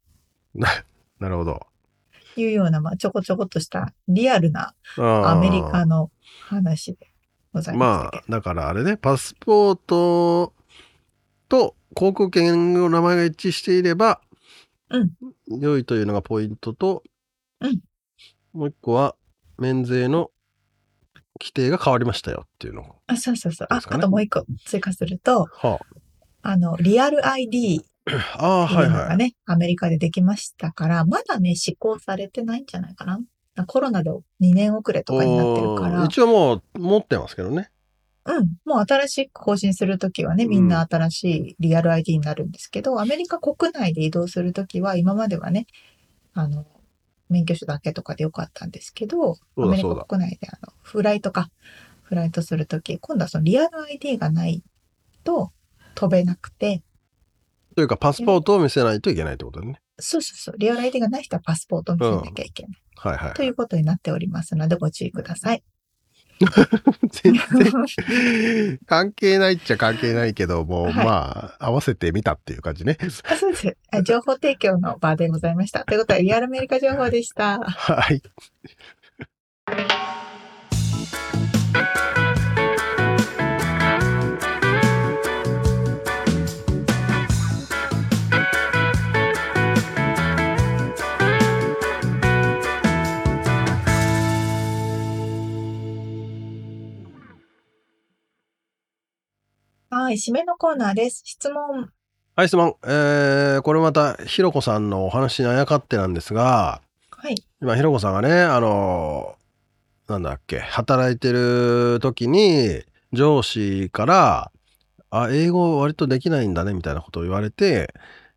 [0.55, 1.66] なるほど。
[2.37, 6.11] いうような、まあ、ちょこちょこっとしたリアルなアメリカの
[6.49, 7.12] 話で
[7.53, 8.33] ございましたけど。
[8.33, 10.53] まあだからあれねパスポート
[11.49, 14.21] と航空券の名前が一致していれば、
[14.91, 15.11] うん
[15.61, 17.03] 良いというのがポイントと、
[17.61, 17.81] うん
[18.53, 19.15] もう一個は
[19.59, 20.31] 免税の
[21.41, 23.69] 規定が変わりましたよっていうのあ、そうそうそう。
[23.71, 25.79] あ、あともう一個追加すると、は
[26.43, 27.85] あの、リアル ID
[28.39, 28.87] ああ、ってはいはい。
[28.87, 33.21] いうのがね、アメリカでできましたから、まだね、施行されてないんじゃないかな。
[33.67, 37.71] コロナで2年遅れとかになってるから一応もう持ってますけどね。
[38.29, 45.66] うん、もう新しく更新するときはね、みんな新しいリアル ID になるんですけど、アメリカ国内で移動するときは、今まではね、
[46.35, 46.66] あの、
[47.31, 49.83] 免許証だけとかでよかったんですけど、アメリ。
[49.83, 51.49] カ国内であの、フライトか、
[52.03, 54.62] フライトするとき、今度はそのリアル ID がない
[55.24, 55.51] と
[55.95, 56.83] 飛べなくて、
[57.74, 59.81] というか、パスポートを見せないといけないってことだね。
[60.01, 62.83] そうそうそう、リアル ID がない人はパスポートを見せなきゃいけない。
[62.97, 63.35] はいはい。
[63.35, 65.62] ということになっておりますので、ご注意ください。
[67.11, 72.97] 全然 関係ないっちゃ関係ないけど、もう、はいまあ、合わせてみたっていう感じね。
[73.24, 73.76] あそうです。
[73.91, 75.84] あ情報提供の場でございました。
[75.84, 77.61] ということは、リアルアメリカ情報でした。
[77.61, 78.22] はい。
[100.09, 101.21] はい、締めのコーナーです。
[101.27, 101.91] 質問。
[102.35, 102.77] はい、質問。
[102.83, 106.81] えー、これまた、ひろこさんのお話にあやかってなんですが、
[107.11, 107.35] はい。
[107.61, 109.37] 今、ひろこさんがね、あの、
[110.09, 114.51] なんだっけ、働いてる時に、上司から、
[115.11, 117.93] あ、英語割とできないんだね、みたいなことを言われて、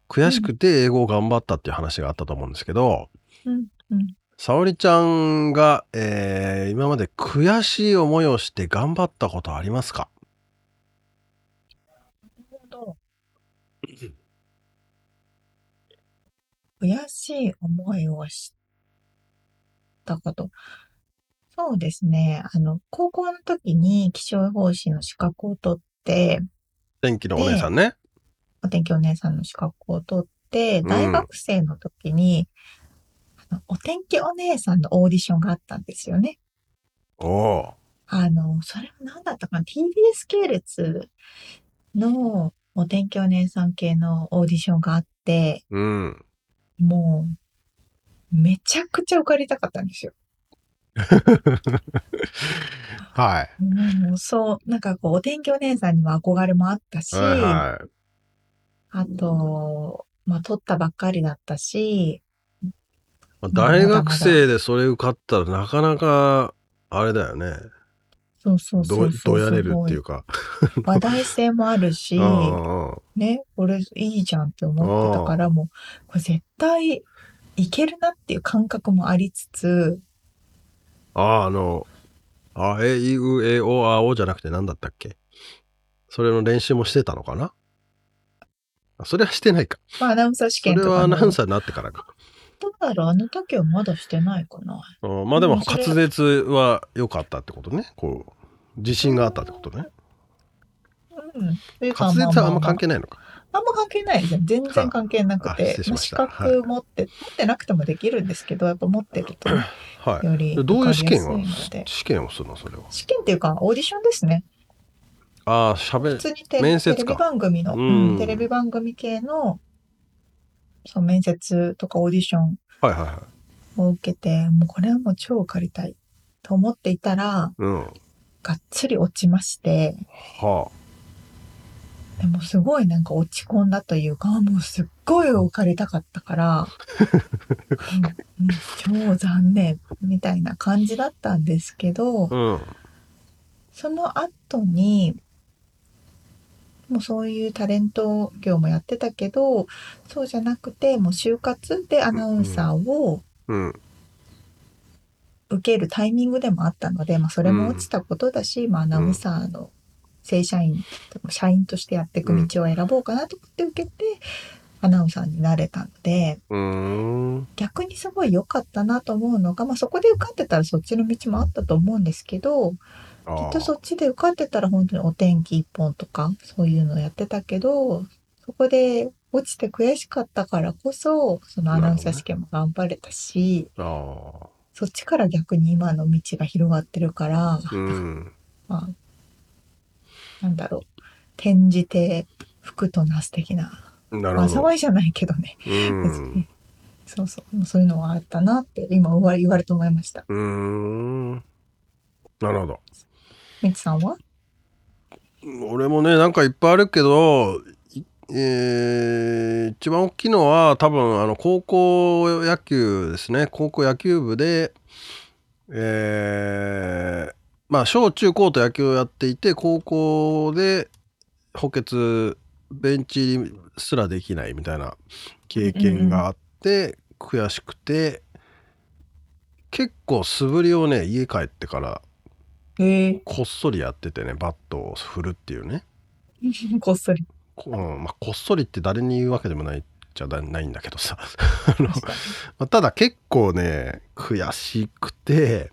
[0.10, 3.08] 悔しくて英語を頑張ったっていう話があったと思うんですけど、
[3.46, 4.08] うん、うん。
[4.38, 10.10] 沙織ちゃんが、えー今まで悔しい思いをして頑張ったことありますか？
[16.82, 18.54] 悔しい思いをし
[20.04, 20.50] たこと。
[21.56, 22.44] そうですね。
[22.54, 26.42] あの、高校の時に気象予報士の資格を取って、
[27.02, 27.94] 天気のお姉さんね。
[28.64, 32.48] お天気お姉さんの資格を取って、うん大学生の時に、
[33.50, 36.40] あのお天気お姉さんのオーディションがあったんですよね。
[37.18, 37.74] おお
[38.08, 41.10] あの、それは何だったかな ?TBS 系列
[41.96, 45.76] のお天気お姉さん系のオーディションがあって、ー。
[45.76, 46.26] うん。
[46.82, 47.28] も
[48.32, 50.14] う、めちゃくちゃ受かりたかったんですよ。
[53.14, 53.64] はい。
[53.64, 57.90] もう、そう、なんかこう、お天気お姉さんには憧れもあったし、はいはい。
[58.92, 62.22] あと、まあ、取ったばっかりだったし、
[63.54, 66.54] 大学生でそれ受かったらなかなか、
[66.90, 67.56] あれだよね。
[68.44, 69.38] そうそうそどうそう。
[69.38, 70.26] どやれるっていうか。
[70.84, 72.18] 話題性もあるし、
[73.16, 75.68] ね、これいいじゃんって思ってたから、もう、
[76.08, 77.04] これ絶対
[77.56, 80.00] いけるなっていう感覚もありつつ、
[81.14, 81.86] ああ、あの、
[82.54, 85.18] あ、え、いう、え、お、あ、おじゃなくて何だったっけ？
[86.10, 87.54] それの練習もしてたのかな？
[88.98, 89.78] あそれはしてないか。
[90.00, 92.08] まあ、アナウンサー試それはアナウンサーになってからか。
[92.62, 93.08] どうだろう？
[93.08, 94.82] あの時はまだしてないかな。
[95.02, 97.92] うんまあでも滑舌は良かったってことね。
[97.96, 98.32] こう、
[98.78, 99.88] 自信があったってことね。
[101.34, 101.58] うん。
[101.80, 103.20] というか滑舌はあんま関係係ないのか。
[103.54, 104.42] あんま関係ないですね。
[104.46, 109.50] 全然関係なくあて失礼、しました資格持って、持ってなくてもできるんですけど、やっぱ持ってると
[110.00, 110.26] はい。
[110.26, 112.84] よりどういう試験をすいので試験をするのそれは？
[112.90, 114.46] 試験っていうか、オーディションですね。
[115.44, 119.60] ああ、しゃべ普通にテ面接かテレビ番組の、うんうんテレビ番組系の、
[120.92, 123.24] そう、面接とかオーディションはいはいは
[123.78, 123.82] い。
[123.82, 125.96] を受けて、もうこれはもう超受かりたい
[126.44, 127.88] と思っていたら、うん。
[128.44, 129.96] がっつり落ちまして、
[130.40, 130.70] は
[132.20, 136.68] でもすごいなんか落ち込んだというか、あもうすっごい受かりたかったから、
[138.40, 142.36] うんうん超残念みたいな感じだったんですけど、あ。
[142.36, 142.60] うん。
[143.72, 145.16] その後に、
[146.92, 149.68] もうそういうタレント業もやってたけど、
[150.08, 153.80] そうじゃなくて、もう就活でアナウンサーをうん。
[155.50, 159.70] 受けるタイミングでもあったので、まあそれも落ちたことだし、まあアナウンサーの
[160.24, 160.84] 正社員、
[161.30, 164.06] 社員としてやっていく道を選ぼうかなと思って受けて、
[164.82, 166.40] アナウンサーになれたので。
[167.56, 172.74] 逆にすごい良かったなと思うのが、まあそこで受かってたらそっちの道もあったと思うんですけど、
[173.26, 178.04] きっとそっちで受かってたら本当にお天気一本とかそういうのやってたけど
[178.46, 187.62] そこで落ちて悔しかったからこそそのアナウンサー試験も頑張れたし、あそっちから逆に今の道が広がってるから、あ。
[187.72, 188.34] うん。
[188.68, 188.90] まあ
[190.42, 190.82] なんだろう
[191.38, 192.26] 転じて
[192.62, 193.88] 福となす的な。
[194.12, 196.48] 災いじゃないけどね、うん。
[197.06, 201.44] そうそうそういうのはあったなって今言われ言われて思いましたうーん。
[202.42, 202.80] なるほど。
[203.62, 204.18] みつさんは？
[205.70, 207.62] 俺もね、なんかいっぱいあるけど、
[207.94, 213.48] いえー一番大きいのは多分あの高校野球ですね。
[213.48, 214.74] 高校野球部で
[215.70, 217.34] えー
[217.70, 220.90] まあ小中高と野球をやっていて高校で
[221.54, 222.36] 補欠
[222.70, 223.40] ベンチ
[223.78, 224.96] すらできないみたいな
[225.48, 228.22] 経験があって、悔しくて
[229.72, 232.11] 結構素振りをね家帰ってからへ
[232.82, 233.22] え。
[233.26, 235.84] こっそりやっててねバットを振るっていうね。
[236.80, 237.24] こっそり。
[237.56, 241.18] こ,、うんまあ、こっそりって誰に言うわけでもないじゃないんだけどさ。
[241.68, 241.96] あのま
[242.60, 245.72] あただ結構ね悔しくて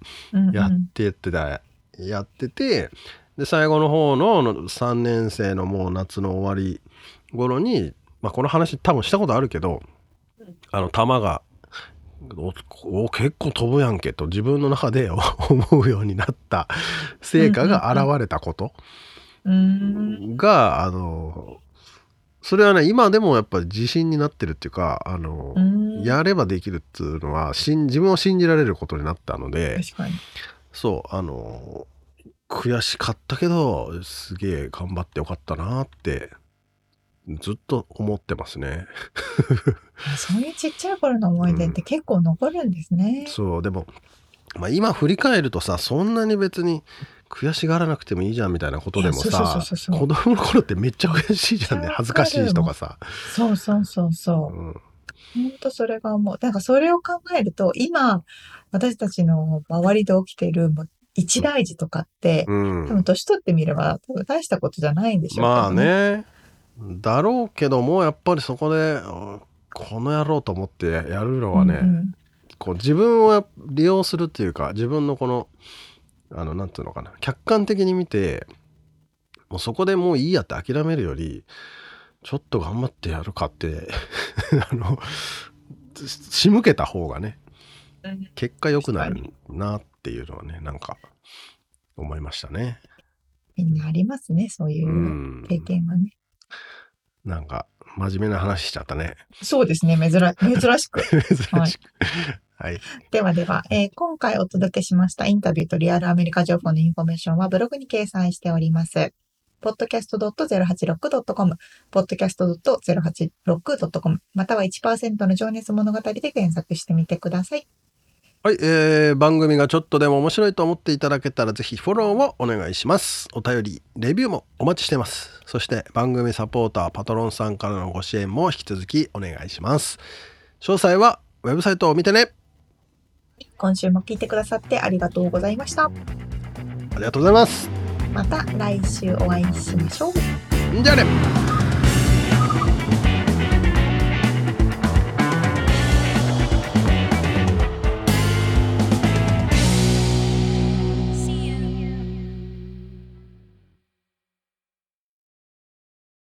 [0.52, 1.62] やっててだ
[1.98, 2.90] やってて
[3.36, 6.80] で最後の方の3年生のもう夏の終わり
[7.32, 9.82] 頃に、まあ、この話多分したことあるけど
[10.70, 11.42] あの球が
[12.36, 15.10] おお結構飛ぶやんけと自分の中で
[15.50, 16.68] 思うようになった
[17.20, 18.72] 成果が現れたこと
[19.44, 20.36] うん。
[20.36, 21.58] があの
[22.42, 26.02] それはね今でもやっぱり自信になってるっていうかあのうん。
[26.02, 30.14] やればできるっていうのは信自分を信じられることになったので確かに。
[30.72, 31.86] そうあの
[32.48, 36.30] 悔しかったけどすげえ頑張ってよかったなって
[37.40, 38.86] ずっと思ってますね。
[40.16, 43.26] そういうちっちゃい頃の思い出って結構残るんですね。
[43.28, 43.86] そうでも、
[44.56, 46.82] まあ、今振り返るとさそんなに別に
[47.28, 49.60] 悔しがらなくてもいいじゃんみたいなことでもさ
[49.90, 52.98] 子供の頃ってめっちゃ悔しいじゃんね恥ずかしいとかさ。
[53.34, 54.62] そうそうそうそうう。
[54.70, 54.80] ん
[55.34, 56.38] 本当それが思う。
[56.40, 58.22] なんかそれを考えると、今、
[58.70, 65.70] 私たちの周りで起きているもう一大事とかって、うん多分年取ってみれば多分大したことじゃないんでしょうけど、まあ。
[65.70, 66.24] ね
[66.80, 68.98] だろうけどもやっぱりそこでう
[69.36, 69.42] ん
[69.74, 72.14] この野郎と思ってやるのはね、うん
[72.58, 75.46] こう自分を利用するっていうか自分のこの
[76.32, 78.48] あのなんていうのかな客観的に見て
[79.48, 81.44] もうそこでもういいやって諦めるより
[82.24, 83.86] ちょっと頑張ってやるかって
[84.72, 84.98] あの
[85.94, 87.38] し仕向けた方がね
[88.02, 90.96] うん結果良くなるなっていうのはねなんか
[91.96, 92.80] 思いましたね。
[93.56, 96.17] みんなありますね、そういううん経験はね。
[97.28, 97.66] なんか
[97.96, 99.16] 真面目な話しちゃったね。
[99.42, 101.02] そうですね、珍珍しく。
[101.28, 101.92] 珍しく。
[102.56, 102.80] はい。
[103.10, 109.12] ではでは、えー今回お届けしましたインタビューとリアルアメリカ情報のインフォメーションはブログに掲載しております。
[109.60, 111.56] podcast.086.com、
[111.90, 117.66] podcast.086.com、または1%の情熱物語で検索してみてください。
[118.41, 123.26] はい、えー番組がちょっとでも面白いと思っていただけたらぜひフォローをお願いします。
[123.34, 125.43] お便り、レビューもお待ちしてます。
[125.45, 129.99] そして番組サポーター、パトロンさんからのご支援も引き続きお願いします。
[130.61, 132.30] 詳細はウェブサイトを見てね。
[133.57, 135.86] 今週も聞いてくださってありがとうございました。
[135.86, 135.91] あ
[136.95, 137.68] りがとうございます。
[138.14, 140.12] また来週お会いしましょ
[140.76, 140.80] う。
[140.80, 141.67] んじゃあね